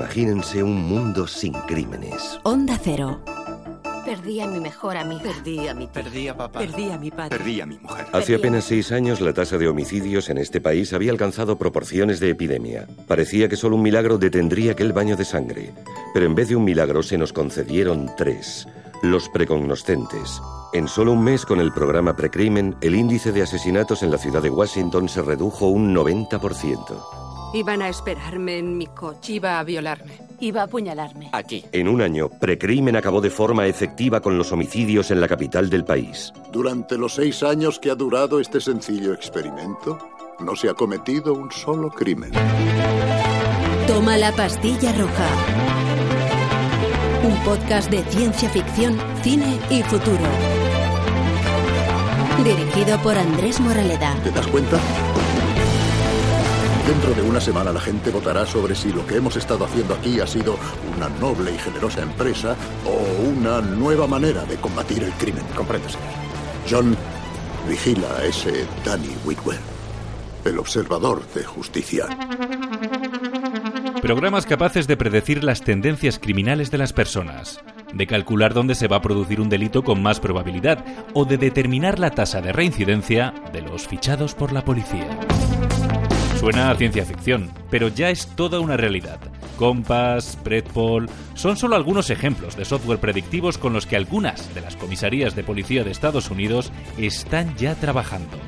Imagínense 0.00 0.62
un 0.62 0.82
mundo 0.82 1.26
sin 1.26 1.52
crímenes. 1.52 2.40
Onda 2.42 2.80
Cero. 2.82 3.20
Perdí 4.06 4.40
a 4.40 4.46
mi 4.46 4.58
mejor 4.58 4.96
amiga. 4.96 5.24
Perdí 5.24 5.68
a 5.68 5.74
mi 5.74 5.88
tía. 5.88 6.02
Perdí 6.02 6.28
a 6.28 6.34
papá. 6.34 6.58
Perdí 6.58 6.90
a 6.90 6.96
mi 6.96 7.10
padre. 7.10 7.36
Perdí 7.36 7.60
a 7.60 7.66
mi 7.66 7.76
mujer. 7.76 8.06
Hace 8.10 8.34
apenas 8.34 8.64
seis 8.64 8.92
años 8.92 9.20
la 9.20 9.34
tasa 9.34 9.58
de 9.58 9.68
homicidios 9.68 10.30
en 10.30 10.38
este 10.38 10.58
país 10.62 10.94
había 10.94 11.12
alcanzado 11.12 11.58
proporciones 11.58 12.18
de 12.18 12.30
epidemia. 12.30 12.88
Parecía 13.06 13.50
que 13.50 13.56
solo 13.56 13.76
un 13.76 13.82
milagro 13.82 14.16
detendría 14.16 14.72
aquel 14.72 14.94
baño 14.94 15.18
de 15.18 15.26
sangre. 15.26 15.74
Pero 16.14 16.24
en 16.24 16.34
vez 16.34 16.48
de 16.48 16.56
un 16.56 16.64
milagro 16.64 17.02
se 17.02 17.18
nos 17.18 17.34
concedieron 17.34 18.10
tres. 18.16 18.66
Los 19.02 19.28
precognoscentes. 19.28 20.40
En 20.72 20.88
solo 20.88 21.12
un 21.12 21.22
mes 21.22 21.44
con 21.44 21.60
el 21.60 21.72
programa 21.72 22.16
Precrimen, 22.16 22.74
el 22.80 22.94
índice 22.94 23.32
de 23.32 23.42
asesinatos 23.42 24.02
en 24.02 24.10
la 24.10 24.16
ciudad 24.16 24.40
de 24.40 24.48
Washington 24.48 25.10
se 25.10 25.20
redujo 25.20 25.66
un 25.66 25.94
90%. 25.94 27.19
Iban 27.52 27.82
a 27.82 27.88
esperarme 27.88 28.58
en 28.58 28.78
mi 28.78 28.86
coche. 28.86 29.34
Iba 29.34 29.58
a 29.58 29.64
violarme. 29.64 30.18
Iba 30.38 30.62
a 30.62 30.64
apuñalarme. 30.64 31.30
Aquí. 31.32 31.64
En 31.72 31.88
un 31.88 32.00
año, 32.00 32.28
Precrimen 32.28 32.96
acabó 32.96 33.20
de 33.20 33.30
forma 33.30 33.66
efectiva 33.66 34.20
con 34.20 34.38
los 34.38 34.52
homicidios 34.52 35.10
en 35.10 35.20
la 35.20 35.28
capital 35.28 35.68
del 35.68 35.84
país. 35.84 36.32
Durante 36.52 36.96
los 36.96 37.14
seis 37.14 37.42
años 37.42 37.78
que 37.80 37.90
ha 37.90 37.94
durado 37.94 38.40
este 38.40 38.60
sencillo 38.60 39.12
experimento, 39.12 39.98
no 40.38 40.54
se 40.54 40.68
ha 40.68 40.74
cometido 40.74 41.34
un 41.34 41.50
solo 41.50 41.90
crimen. 41.90 42.30
Toma 43.86 44.16
la 44.16 44.32
pastilla 44.32 44.92
roja. 44.92 45.28
Un 47.24 47.36
podcast 47.44 47.90
de 47.90 48.02
ciencia 48.04 48.48
ficción, 48.48 48.96
cine 49.22 49.58
y 49.68 49.82
futuro. 49.82 50.24
Dirigido 52.44 52.96
por 53.02 53.18
Andrés 53.18 53.60
Moraleda. 53.60 54.16
¿Te 54.22 54.30
das 54.30 54.46
cuenta? 54.46 54.78
Dentro 56.90 57.14
de 57.14 57.22
una 57.22 57.40
semana 57.40 57.72
la 57.72 57.78
gente 57.78 58.10
votará 58.10 58.44
sobre 58.44 58.74
si 58.74 58.92
lo 58.92 59.06
que 59.06 59.14
hemos 59.14 59.36
estado 59.36 59.64
haciendo 59.64 59.94
aquí 59.94 60.18
ha 60.18 60.26
sido 60.26 60.58
una 60.96 61.08
noble 61.20 61.54
y 61.54 61.58
generosa 61.58 62.02
empresa 62.02 62.56
o 62.84 63.28
una 63.30 63.60
nueva 63.60 64.08
manera 64.08 64.44
de 64.44 64.56
combatir 64.56 65.04
el 65.04 65.12
crimen. 65.12 65.44
Comprendo, 65.54 65.88
señor. 65.88 66.08
John, 66.68 66.96
vigila 67.68 68.08
a 68.18 68.24
ese 68.24 68.66
Danny 68.84 69.14
Whitwer, 69.24 69.60
el 70.44 70.58
observador 70.58 71.24
de 71.32 71.44
justicia. 71.44 72.06
Programas 74.02 74.44
capaces 74.44 74.88
de 74.88 74.96
predecir 74.96 75.44
las 75.44 75.62
tendencias 75.62 76.18
criminales 76.18 76.72
de 76.72 76.78
las 76.78 76.92
personas, 76.92 77.60
de 77.92 78.08
calcular 78.08 78.52
dónde 78.52 78.74
se 78.74 78.88
va 78.88 78.96
a 78.96 79.02
producir 79.02 79.40
un 79.40 79.48
delito 79.48 79.84
con 79.84 80.02
más 80.02 80.18
probabilidad 80.18 80.84
o 81.14 81.24
de 81.24 81.38
determinar 81.38 82.00
la 82.00 82.10
tasa 82.10 82.40
de 82.40 82.52
reincidencia 82.52 83.32
de 83.52 83.62
los 83.62 83.86
fichados 83.86 84.34
por 84.34 84.50
la 84.50 84.64
policía. 84.64 85.06
Suena 86.40 86.70
a 86.70 86.74
ciencia 86.74 87.04
ficción, 87.04 87.50
pero 87.68 87.88
ya 87.88 88.08
es 88.08 88.26
toda 88.34 88.60
una 88.60 88.78
realidad. 88.78 89.20
Compass, 89.58 90.38
Predpol, 90.42 91.06
son 91.34 91.58
solo 91.58 91.76
algunos 91.76 92.08
ejemplos 92.08 92.56
de 92.56 92.64
software 92.64 92.98
predictivos 92.98 93.58
con 93.58 93.74
los 93.74 93.84
que 93.84 93.96
algunas 93.96 94.54
de 94.54 94.62
las 94.62 94.74
comisarías 94.74 95.36
de 95.36 95.44
policía 95.44 95.84
de 95.84 95.90
Estados 95.90 96.30
Unidos 96.30 96.72
están 96.96 97.54
ya 97.58 97.74
trabajando. 97.74 98.38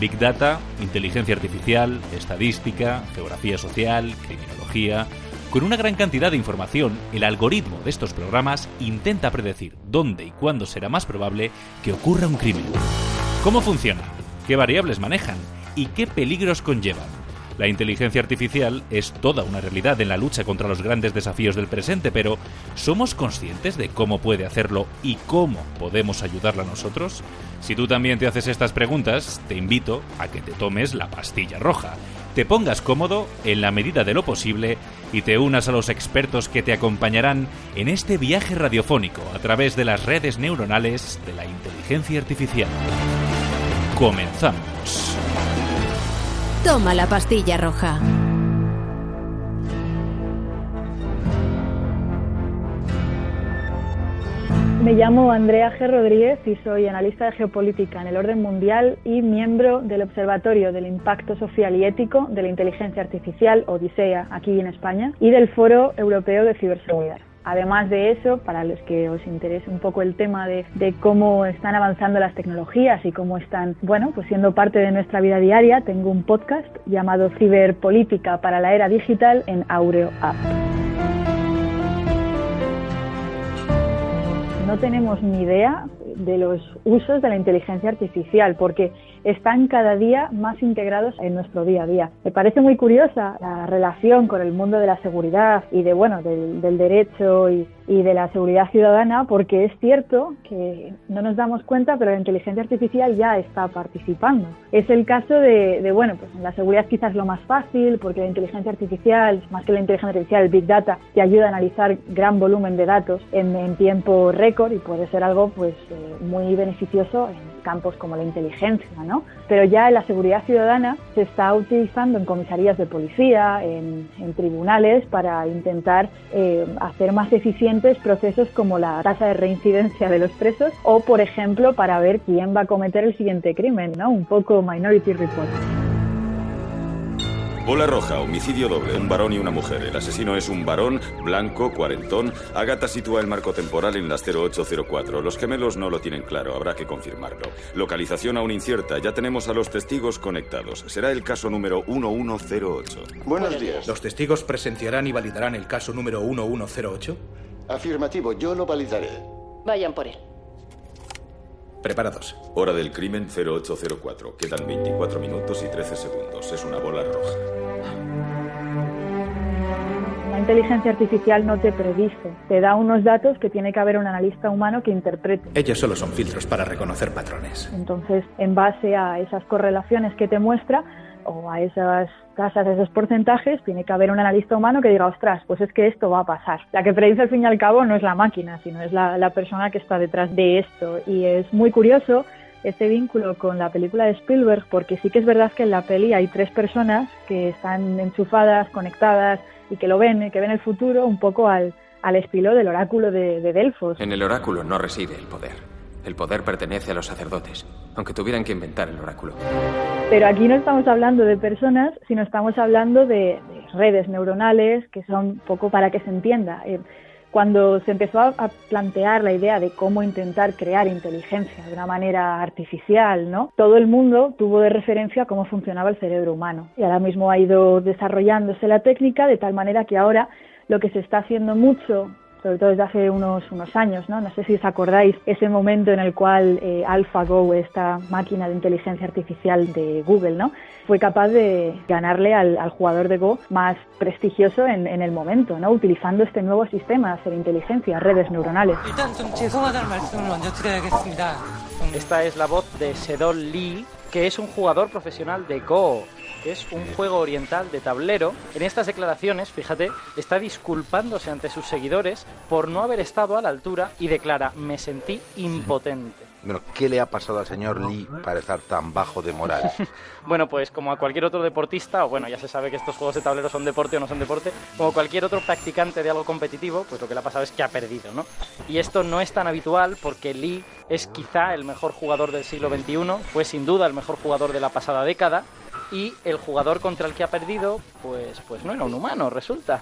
Big 0.00 0.18
Data, 0.18 0.58
inteligencia 0.80 1.34
artificial, 1.34 2.00
estadística, 2.16 3.04
geografía 3.14 3.58
social, 3.58 4.14
criminología. 4.26 5.06
Con 5.50 5.64
una 5.64 5.76
gran 5.76 5.96
cantidad 5.96 6.30
de 6.30 6.38
información, 6.38 6.98
el 7.12 7.24
algoritmo 7.24 7.78
de 7.84 7.90
estos 7.90 8.14
programas 8.14 8.70
intenta 8.80 9.30
predecir 9.30 9.76
dónde 9.90 10.24
y 10.24 10.30
cuándo 10.30 10.64
será 10.64 10.88
más 10.88 11.04
probable 11.04 11.50
que 11.84 11.92
ocurra 11.92 12.26
un 12.26 12.36
crimen. 12.36 12.64
¿Cómo 13.42 13.60
funciona? 13.60 14.00
¿Qué 14.46 14.56
variables 14.56 14.98
manejan? 14.98 15.36
¿Y 15.76 15.88
qué 15.88 16.06
peligros 16.06 16.62
conllevan? 16.62 17.13
La 17.58 17.68
inteligencia 17.68 18.20
artificial 18.20 18.82
es 18.90 19.12
toda 19.12 19.44
una 19.44 19.60
realidad 19.60 20.00
en 20.00 20.08
la 20.08 20.16
lucha 20.16 20.44
contra 20.44 20.68
los 20.68 20.82
grandes 20.82 21.14
desafíos 21.14 21.54
del 21.54 21.68
presente, 21.68 22.10
pero 22.10 22.36
¿somos 22.74 23.14
conscientes 23.14 23.76
de 23.76 23.88
cómo 23.88 24.18
puede 24.18 24.44
hacerlo 24.44 24.86
y 25.02 25.16
cómo 25.26 25.60
podemos 25.78 26.22
ayudarla 26.22 26.64
nosotros? 26.64 27.22
Si 27.60 27.76
tú 27.76 27.86
también 27.86 28.18
te 28.18 28.26
haces 28.26 28.48
estas 28.48 28.72
preguntas, 28.72 29.40
te 29.48 29.54
invito 29.54 30.02
a 30.18 30.28
que 30.28 30.40
te 30.40 30.52
tomes 30.52 30.94
la 30.94 31.08
pastilla 31.08 31.58
roja, 31.60 31.94
te 32.34 32.44
pongas 32.44 32.82
cómodo 32.82 33.28
en 33.44 33.60
la 33.60 33.70
medida 33.70 34.02
de 34.02 34.14
lo 34.14 34.24
posible 34.24 34.76
y 35.12 35.22
te 35.22 35.38
unas 35.38 35.68
a 35.68 35.72
los 35.72 35.88
expertos 35.88 36.48
que 36.48 36.62
te 36.62 36.72
acompañarán 36.72 37.46
en 37.76 37.88
este 37.88 38.18
viaje 38.18 38.56
radiofónico 38.56 39.22
a 39.32 39.38
través 39.38 39.76
de 39.76 39.84
las 39.84 40.04
redes 40.04 40.38
neuronales 40.38 41.20
de 41.24 41.32
la 41.34 41.44
inteligencia 41.44 42.18
artificial. 42.18 42.68
Comenzamos. 43.96 45.13
Toma 46.64 46.94
la 46.94 47.04
pastilla 47.06 47.58
roja. 47.58 48.00
Me 54.82 54.94
llamo 54.94 55.30
Andrea 55.30 55.78
G. 55.78 55.86
Rodríguez 55.90 56.38
y 56.46 56.56
soy 56.64 56.86
analista 56.86 57.26
de 57.26 57.32
geopolítica 57.32 58.00
en 58.00 58.06
el 58.06 58.16
orden 58.16 58.40
mundial 58.40 58.98
y 59.04 59.20
miembro 59.20 59.82
del 59.82 60.02
Observatorio 60.02 60.72
del 60.72 60.86
Impacto 60.86 61.36
Social 61.36 61.76
y 61.76 61.84
Ético 61.84 62.28
de 62.30 62.40
la 62.40 62.48
Inteligencia 62.48 63.02
Artificial, 63.02 63.64
Odisea, 63.66 64.26
aquí 64.30 64.58
en 64.58 64.66
España, 64.66 65.12
y 65.20 65.30
del 65.30 65.48
Foro 65.48 65.92
Europeo 65.98 66.44
de 66.44 66.54
Ciberseguridad. 66.54 67.18
Además 67.44 67.90
de 67.90 68.12
eso, 68.12 68.38
para 68.38 68.64
los 68.64 68.78
que 68.80 69.10
os 69.10 69.24
interese 69.26 69.70
un 69.70 69.78
poco 69.78 70.00
el 70.00 70.14
tema 70.14 70.48
de, 70.48 70.64
cómo 71.00 71.44
están 71.44 71.74
avanzando 71.74 72.18
las 72.18 72.34
tecnologías 72.34 73.04
y 73.04 73.12
cómo 73.12 73.36
están, 73.36 73.76
bueno, 73.82 74.12
pues 74.14 74.26
siendo 74.28 74.54
parte 74.54 74.78
de 74.78 74.92
nuestra 74.92 75.20
vida 75.20 75.38
diaria, 75.38 75.82
tengo 75.82 76.10
un 76.10 76.22
podcast 76.22 76.68
llamado 76.86 77.30
Ciberpolítica 77.38 78.40
para 78.40 78.60
la 78.60 78.74
Era 78.74 78.88
Digital 78.88 79.44
en 79.46 79.64
Aureo 79.68 80.10
App. 80.22 80.73
No 84.66 84.78
tenemos 84.78 85.22
ni 85.22 85.42
idea 85.42 85.84
de 86.16 86.38
los 86.38 86.60
usos 86.84 87.20
de 87.20 87.28
la 87.28 87.36
inteligencia 87.36 87.90
artificial 87.90 88.56
porque 88.56 88.92
están 89.22 89.68
cada 89.68 89.94
día 89.96 90.30
más 90.32 90.62
integrados 90.62 91.14
en 91.20 91.34
nuestro 91.34 91.66
día 91.66 91.82
a 91.82 91.86
día. 91.86 92.10
Me 92.24 92.30
parece 92.30 92.62
muy 92.62 92.76
curiosa 92.76 93.36
la 93.40 93.66
relación 93.66 94.26
con 94.26 94.40
el 94.40 94.52
mundo 94.52 94.78
de 94.78 94.86
la 94.86 94.96
seguridad 95.02 95.64
y 95.70 95.82
de 95.82 95.92
bueno 95.92 96.22
del, 96.22 96.62
del 96.62 96.78
derecho 96.78 97.50
y, 97.50 97.68
y, 97.86 98.02
de 98.02 98.14
la 98.14 98.28
seguridad 98.32 98.70
ciudadana 98.70 99.24
porque 99.24 99.64
es 99.64 99.72
cierto 99.80 100.34
que 100.48 100.92
no 101.08 101.22
nos 101.22 101.36
damos 101.36 101.62
cuenta 101.64 101.96
pero 101.96 102.10
la 102.10 102.18
inteligencia 102.18 102.62
artificial 102.62 103.16
ya 103.16 103.38
está 103.38 103.68
participando. 103.68 104.48
Es 104.72 104.88
el 104.90 105.04
caso 105.04 105.34
de, 105.34 105.90
bueno 105.92 106.16
pues 106.16 106.34
en 106.34 106.42
la 106.42 106.52
seguridad 106.52 106.86
quizás 106.86 107.14
lo 107.14 107.24
más 107.24 107.40
fácil 107.42 107.98
porque 107.98 108.20
la 108.20 108.28
inteligencia 108.28 108.70
artificial 108.70 109.42
más 109.50 109.64
que 109.64 109.72
la 109.72 109.80
inteligencia 109.80 110.08
artificial 110.20 110.42
el 110.44 110.48
big 110.48 110.66
data 110.66 110.98
te 111.14 111.20
ayuda 111.20 111.46
a 111.46 111.48
analizar 111.48 111.96
gran 112.08 112.38
volumen 112.38 112.76
de 112.76 112.86
datos 112.86 113.22
en, 113.32 113.54
en 113.56 113.76
tiempo 113.76 114.32
récord 114.32 114.72
y 114.72 114.78
puede 114.78 115.06
ser 115.08 115.24
algo 115.24 115.48
pues 115.48 115.74
eh, 115.90 116.16
muy 116.24 116.54
beneficioso 116.54 117.28
en 117.28 117.53
campos 117.64 117.96
como 117.96 118.14
la 118.14 118.22
inteligencia, 118.22 118.86
¿no? 119.04 119.24
Pero 119.48 119.64
ya 119.64 119.88
en 119.88 119.94
la 119.94 120.04
seguridad 120.04 120.44
ciudadana 120.44 120.96
se 121.14 121.22
está 121.22 121.52
utilizando 121.52 122.18
en 122.18 122.24
comisarías 122.24 122.78
de 122.78 122.86
policía, 122.86 123.64
en, 123.64 124.08
tribunales, 124.36 125.04
para 125.06 125.46
intentar 125.46 126.08
eh, 126.32 126.66
hacer 126.80 127.12
más 127.12 127.32
eficientes 127.32 127.98
procesos 127.98 128.48
como 128.50 128.78
la 128.78 129.02
tasa 129.02 129.26
de 129.26 129.34
reincidencia 129.34 130.08
de 130.08 130.18
los 130.18 130.30
presos 130.32 130.72
o, 130.82 131.00
por 131.00 131.20
ejemplo, 131.20 131.72
para 131.72 131.98
ver 131.98 132.20
quién 132.20 132.54
va 132.54 132.62
a 132.62 132.66
cometer 132.66 133.04
el 133.04 133.16
siguiente 133.16 133.54
crimen, 133.54 133.92
¿no? 133.96 134.10
Un 134.10 134.24
poco 134.24 134.62
Minority 134.62 135.12
Report. 135.12 135.83
Bola 137.66 137.86
roja, 137.86 138.20
homicidio 138.20 138.68
doble, 138.68 138.94
un 138.94 139.08
varón 139.08 139.32
y 139.32 139.38
una 139.38 139.50
mujer. 139.50 139.84
El 139.84 139.96
asesino 139.96 140.36
es 140.36 140.50
un 140.50 140.66
varón, 140.66 141.00
blanco, 141.22 141.72
cuarentón. 141.72 142.30
Agata 142.54 142.86
sitúa 142.86 143.22
el 143.22 143.26
marco 143.26 143.54
temporal 143.54 143.96
en 143.96 144.06
las 144.06 144.22
0804. 144.22 145.22
Los 145.22 145.38
gemelos 145.38 145.78
no 145.78 145.88
lo 145.88 145.98
tienen 145.98 146.24
claro, 146.24 146.54
habrá 146.54 146.76
que 146.76 146.84
confirmarlo. 146.86 147.48
Localización 147.74 148.36
aún 148.36 148.50
incierta, 148.50 148.98
ya 148.98 149.14
tenemos 149.14 149.48
a 149.48 149.54
los 149.54 149.70
testigos 149.70 150.18
conectados. 150.18 150.84
Será 150.88 151.10
el 151.10 151.24
caso 151.24 151.48
número 151.48 151.82
1108. 151.86 153.02
Buenos 153.24 153.58
días. 153.58 153.86
¿Los 153.86 154.02
testigos 154.02 154.44
presenciarán 154.44 155.06
y 155.06 155.12
validarán 155.12 155.54
el 155.54 155.66
caso 155.66 155.94
número 155.94 156.20
1108? 156.20 157.16
Afirmativo, 157.68 158.34
yo 158.34 158.54
lo 158.54 158.66
validaré. 158.66 159.08
Vayan 159.64 159.94
por 159.94 160.06
él. 160.06 160.18
Preparados. 161.84 162.34
Hora 162.54 162.72
del 162.72 162.90
crimen 162.92 163.26
0804. 163.28 164.38
Quedan 164.38 164.66
24 164.66 165.20
minutos 165.20 165.62
y 165.62 165.70
13 165.70 165.96
segundos. 165.96 166.50
Es 166.50 166.64
una 166.64 166.78
bola 166.78 167.02
roja. 167.02 167.36
La 170.30 170.38
inteligencia 170.40 170.92
artificial 170.92 171.46
no 171.46 171.60
te 171.60 171.72
predice, 171.72 172.32
te 172.48 172.60
da 172.62 172.74
unos 172.74 173.04
datos 173.04 173.38
que 173.38 173.50
tiene 173.50 173.70
que 173.74 173.80
haber 173.80 173.98
un 173.98 174.06
analista 174.06 174.48
humano 174.48 174.82
que 174.82 174.92
interprete. 174.92 175.50
Ellos 175.54 175.78
solo 175.78 175.94
son 175.94 176.08
filtros 176.08 176.46
para 176.46 176.64
reconocer 176.64 177.12
patrones. 177.12 177.70
Entonces, 177.74 178.24
en 178.38 178.54
base 178.54 178.96
a 178.96 179.20
esas 179.20 179.44
correlaciones 179.44 180.14
que 180.14 180.26
te 180.26 180.38
muestra 180.38 180.84
o 181.24 181.50
a 181.50 181.60
esas 181.60 182.08
tasas, 182.36 182.66
esos 182.66 182.88
porcentajes, 182.90 183.62
tiene 183.64 183.84
que 183.84 183.92
haber 183.92 184.10
un 184.10 184.18
analista 184.18 184.56
humano 184.56 184.80
que 184.80 184.88
diga, 184.88 185.06
ostras, 185.06 185.42
pues 185.46 185.60
es 185.60 185.72
que 185.72 185.86
esto 185.86 186.10
va 186.10 186.20
a 186.20 186.24
pasar. 186.24 186.60
La 186.72 186.82
que 186.82 186.92
predice 186.92 187.22
al 187.22 187.28
fin 187.28 187.42
y 187.42 187.46
al 187.46 187.58
cabo 187.58 187.84
no 187.84 187.94
es 187.96 188.02
la 188.02 188.14
máquina, 188.14 188.58
sino 188.62 188.82
es 188.82 188.92
la, 188.92 189.30
persona 189.30 189.70
que 189.70 189.78
está 189.78 189.98
detrás 189.98 190.34
de 190.34 190.60
esto. 190.60 190.98
Y 191.06 191.24
es 191.24 191.52
muy 191.52 191.70
curioso 191.70 192.24
este 192.62 192.88
vínculo 192.88 193.36
con 193.36 193.58
la 193.58 193.70
película 193.70 194.04
de 194.04 194.12
Spielberg, 194.12 194.64
porque 194.70 194.96
sí 194.98 195.10
que 195.10 195.18
es 195.18 195.26
verdad 195.26 195.52
que 195.52 195.64
en 195.64 195.70
la 195.70 195.82
peli 195.82 196.14
hay 196.14 196.28
tres 196.28 196.50
personas 196.50 197.10
que 197.28 197.50
están 197.50 198.00
enchufadas, 198.00 198.68
conectadas 198.70 199.40
y 199.70 199.76
que 199.76 199.88
lo 199.88 199.98
ven, 199.98 200.30
que 200.30 200.40
ven 200.40 200.50
el 200.50 200.60
futuro 200.60 201.06
un 201.06 201.18
poco 201.18 201.48
al, 201.48 201.74
al 202.02 202.16
estilo 202.16 202.54
del 202.54 202.68
oráculo 202.68 203.10
de 203.10 203.52
Delfos. 203.52 204.00
En 204.00 204.12
el 204.12 204.22
oráculo 204.22 204.64
no 204.64 204.78
reside 204.78 205.16
el 205.16 205.26
poder. 205.26 205.74
El 206.04 206.14
poder 206.14 206.42
pertenece 206.42 206.92
a 206.92 206.94
los 206.94 207.06
sacerdotes, 207.06 207.66
aunque 207.96 208.12
tuvieran 208.12 208.44
que 208.44 208.52
inventar 208.52 208.88
el 208.88 208.98
oráculo. 208.98 209.34
Pero 210.10 210.26
aquí 210.26 210.46
no 210.48 210.54
estamos 210.54 210.86
hablando 210.86 211.24
de 211.24 211.36
personas, 211.36 211.92
sino 212.06 212.22
estamos 212.22 212.56
hablando 212.58 213.06
de, 213.06 213.40
de 213.48 213.64
redes 213.74 214.08
neuronales 214.08 214.86
que 214.88 215.02
son 215.04 215.40
poco 215.46 215.70
para 215.70 215.90
que 215.90 216.00
se 216.00 216.10
entienda. 216.10 216.62
Eh, 216.66 216.80
cuando 217.30 217.80
se 217.80 217.90
empezó 217.90 218.20
a, 218.20 218.28
a, 218.38 218.48
plantear 218.68 219.24
la 219.24 219.32
idea 219.32 219.58
de 219.58 219.70
cómo 219.70 220.04
intentar 220.04 220.54
crear 220.54 220.86
inteligencia 220.86 221.64
de 221.64 221.72
una 221.72 221.84
manera 221.84 222.40
artificial, 222.40 223.28
¿no? 223.28 223.52
Todo 223.56 223.76
el 223.76 223.88
mundo 223.88 224.34
tuvo 224.38 224.60
de 224.60 224.68
referencia 224.68 225.24
cómo 225.24 225.44
funcionaba 225.46 225.90
el 225.90 225.96
cerebro 225.96 226.34
humano. 226.34 226.68
Y 226.76 226.84
ahora 226.84 227.00
mismo 227.00 227.32
ha 227.32 227.38
ido 227.38 227.80
desarrollándose 227.80 228.68
la 228.68 228.80
técnica 228.80 229.26
de 229.26 229.36
tal 229.36 229.52
manera 229.52 229.84
que 229.84 229.98
ahora 229.98 230.28
lo 230.68 230.78
que 230.78 230.90
se 230.90 231.00
está 231.00 231.18
haciendo 231.18 231.56
mucho 231.56 232.08
sobre 232.44 232.58
todo 232.58 232.68
desde 232.68 232.82
hace 232.82 233.08
unos, 233.08 233.42
unos 233.50 233.74
años, 233.74 234.06
¿no? 234.10 234.20
No 234.20 234.30
sé 234.34 234.44
si 234.44 234.56
os 234.56 234.64
acordáis 234.66 235.16
ese 235.24 235.48
momento 235.48 235.92
en 235.92 235.98
el 235.98 236.12
cual 236.12 236.58
eh, 236.60 236.84
AlphaGo, 236.86 237.54
esta 237.54 237.98
máquina 238.10 238.46
de 238.48 238.54
inteligencia 238.54 239.06
artificial 239.06 239.72
de 239.72 240.02
Google, 240.06 240.32
¿no? 240.32 240.52
Fue 240.86 240.98
capaz 240.98 241.28
de 241.28 241.74
ganarle 241.88 242.34
al, 242.34 242.58
al 242.58 242.68
jugador 242.68 243.08
de 243.08 243.16
Go 243.16 243.38
más 243.48 243.78
prestigioso 243.98 244.66
en, 244.66 244.86
en, 244.86 245.00
el 245.00 245.10
momento, 245.10 245.58
¿no? 245.58 245.70
Utilizando 245.70 246.22
este 246.22 246.42
nuevo 246.42 246.66
sistema 246.66 247.18
de 247.24 247.34
inteligencia, 247.34 247.98
redes 247.98 248.30
neuronales. 248.30 248.76
Esta 251.94 252.24
es 252.24 252.36
la 252.36 252.46
voz 252.46 252.78
de 252.78 252.94
Sedol 252.94 253.52
Lee, 253.52 253.86
que 254.12 254.26
es 254.26 254.38
un 254.38 254.48
jugador 254.48 254.90
profesional 254.90 255.46
de 255.48 255.60
Go 255.60 256.04
es 256.44 256.66
un 256.72 256.84
juego 256.94 257.18
oriental 257.18 257.70
de 257.70 257.80
tablero. 257.80 258.34
En 258.54 258.62
estas 258.62 258.86
declaraciones, 258.86 259.50
fíjate, 259.50 259.90
está 260.16 260.38
disculpándose 260.38 261.30
ante 261.30 261.50
sus 261.50 261.66
seguidores 261.66 262.26
por 262.48 262.68
no 262.68 262.82
haber 262.82 263.00
estado 263.00 263.36
a 263.36 263.42
la 263.42 263.48
altura 263.48 263.92
y 263.98 264.08
declara, 264.08 264.52
me 264.56 264.78
sentí 264.78 265.20
impotente. 265.36 266.34
Bueno, 266.44 266.60
¿qué 266.74 266.90
le 266.90 267.00
ha 267.00 267.06
pasado 267.06 267.38
al 267.38 267.46
señor 267.46 267.80
Lee 267.80 268.06
para 268.22 268.38
estar 268.38 268.60
tan 268.60 268.92
bajo 268.92 269.22
de 269.22 269.32
moral? 269.32 269.72
bueno, 270.26 270.46
pues 270.46 270.70
como 270.70 270.92
a 270.92 270.98
cualquier 270.98 271.24
otro 271.24 271.42
deportista, 271.42 272.04
o 272.04 272.10
bueno, 272.10 272.28
ya 272.28 272.38
se 272.38 272.48
sabe 272.48 272.70
que 272.70 272.76
estos 272.76 272.96
juegos 272.96 273.14
de 273.14 273.22
tablero 273.22 273.48
son 273.48 273.64
deporte 273.64 273.96
o 273.96 274.00
no 274.00 274.06
son 274.06 274.18
deporte, 274.18 274.52
como 274.76 274.92
cualquier 274.92 275.24
otro 275.24 275.40
practicante 275.40 276.02
de 276.02 276.10
algo 276.10 276.24
competitivo, 276.24 276.84
pues 276.86 277.00
lo 277.00 277.08
que 277.08 277.14
le 277.14 277.20
ha 277.20 277.22
pasado 277.22 277.44
es 277.44 277.50
que 277.50 277.62
ha 277.62 277.68
perdido, 277.68 278.12
¿no? 278.12 278.26
Y 278.68 278.76
esto 278.76 279.02
no 279.02 279.22
es 279.22 279.32
tan 279.32 279.46
habitual 279.46 279.96
porque 280.02 280.34
Lee 280.34 280.62
es 280.90 281.06
quizá 281.06 281.54
el 281.54 281.64
mejor 281.64 281.92
jugador 281.92 282.30
del 282.30 282.44
siglo 282.44 282.68
XXI, 282.68 283.24
fue 283.32 283.46
sin 283.46 283.64
duda 283.64 283.86
el 283.86 283.94
mejor 283.94 284.16
jugador 284.16 284.52
de 284.52 284.60
la 284.60 284.68
pasada 284.68 285.02
década, 285.04 285.44
y 285.94 286.12
el 286.24 286.36
jugador 286.36 286.80
contra 286.80 287.06
el 287.06 287.14
que 287.14 287.24
ha 287.24 287.28
perdido, 287.28 287.78
pues, 288.02 288.40
pues 288.48 288.64
no 288.64 288.72
era 288.72 288.84
un 288.84 288.92
humano, 288.92 289.30
resulta. 289.30 289.80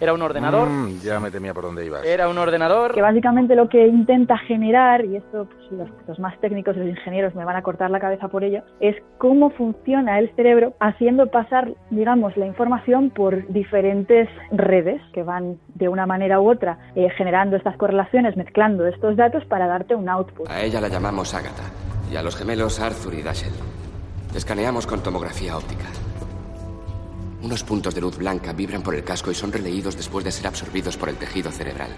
Era 0.00 0.14
un 0.14 0.22
ordenador. 0.22 0.68
Mm, 0.68 1.00
ya 1.00 1.20
me 1.20 1.30
temía 1.30 1.54
por 1.54 1.62
dónde 1.62 1.86
ibas. 1.86 2.04
Era 2.04 2.28
un 2.28 2.36
ordenador. 2.36 2.92
Que 2.92 3.02
básicamente 3.02 3.54
lo 3.54 3.68
que 3.68 3.86
intenta 3.86 4.36
generar, 4.38 5.04
y 5.04 5.16
esto 5.16 5.46
pues, 5.46 5.70
los, 5.70 5.88
los, 6.08 6.18
más 6.18 6.36
técnicos, 6.40 6.76
los 6.76 6.88
ingenieros, 6.88 7.36
me 7.36 7.44
van 7.44 7.54
a 7.54 7.62
cortar 7.62 7.90
la 7.90 8.00
cabeza 8.00 8.26
por 8.26 8.42
ello, 8.42 8.62
es 8.80 8.96
cómo 9.18 9.50
funciona 9.50 10.18
el 10.18 10.34
cerebro 10.34 10.74
haciendo 10.80 11.30
pasar, 11.30 11.72
digamos, 11.90 12.36
la 12.36 12.46
información 12.46 13.10
por 13.10 13.46
diferentes 13.52 14.28
redes 14.50 15.00
que 15.12 15.22
van 15.22 15.58
de 15.74 15.88
una 15.88 16.06
manera 16.06 16.40
u 16.40 16.50
otra 16.50 16.78
eh, 16.96 17.08
generando 17.16 17.56
estas 17.56 17.76
correlaciones, 17.76 18.36
mezclando 18.36 18.86
estos 18.88 19.16
datos 19.16 19.44
para 19.44 19.68
darte 19.68 19.94
un 19.94 20.08
output. 20.08 20.48
A 20.50 20.62
ella 20.62 20.80
la 20.80 20.88
llamamos 20.88 21.32
Agatha 21.32 21.70
y 22.10 22.16
a 22.16 22.22
los 22.22 22.34
gemelos 22.34 22.80
Arthur 22.80 23.14
y 23.14 23.22
Dashiell. 23.22 23.52
Escaneamos 24.34 24.86
con 24.86 25.02
tomografía 25.02 25.58
óptica. 25.58 25.84
Unos 27.42 27.62
puntos 27.64 27.94
de 27.94 28.00
luz 28.00 28.16
blanca 28.16 28.54
vibran 28.54 28.82
por 28.82 28.94
el 28.94 29.04
casco 29.04 29.30
y 29.30 29.34
son 29.34 29.52
releídos 29.52 29.94
después 29.96 30.24
de 30.24 30.30
ser 30.30 30.46
absorbidos 30.46 30.96
por 30.96 31.10
el 31.10 31.16
tejido 31.16 31.50
cerebral. 31.50 31.90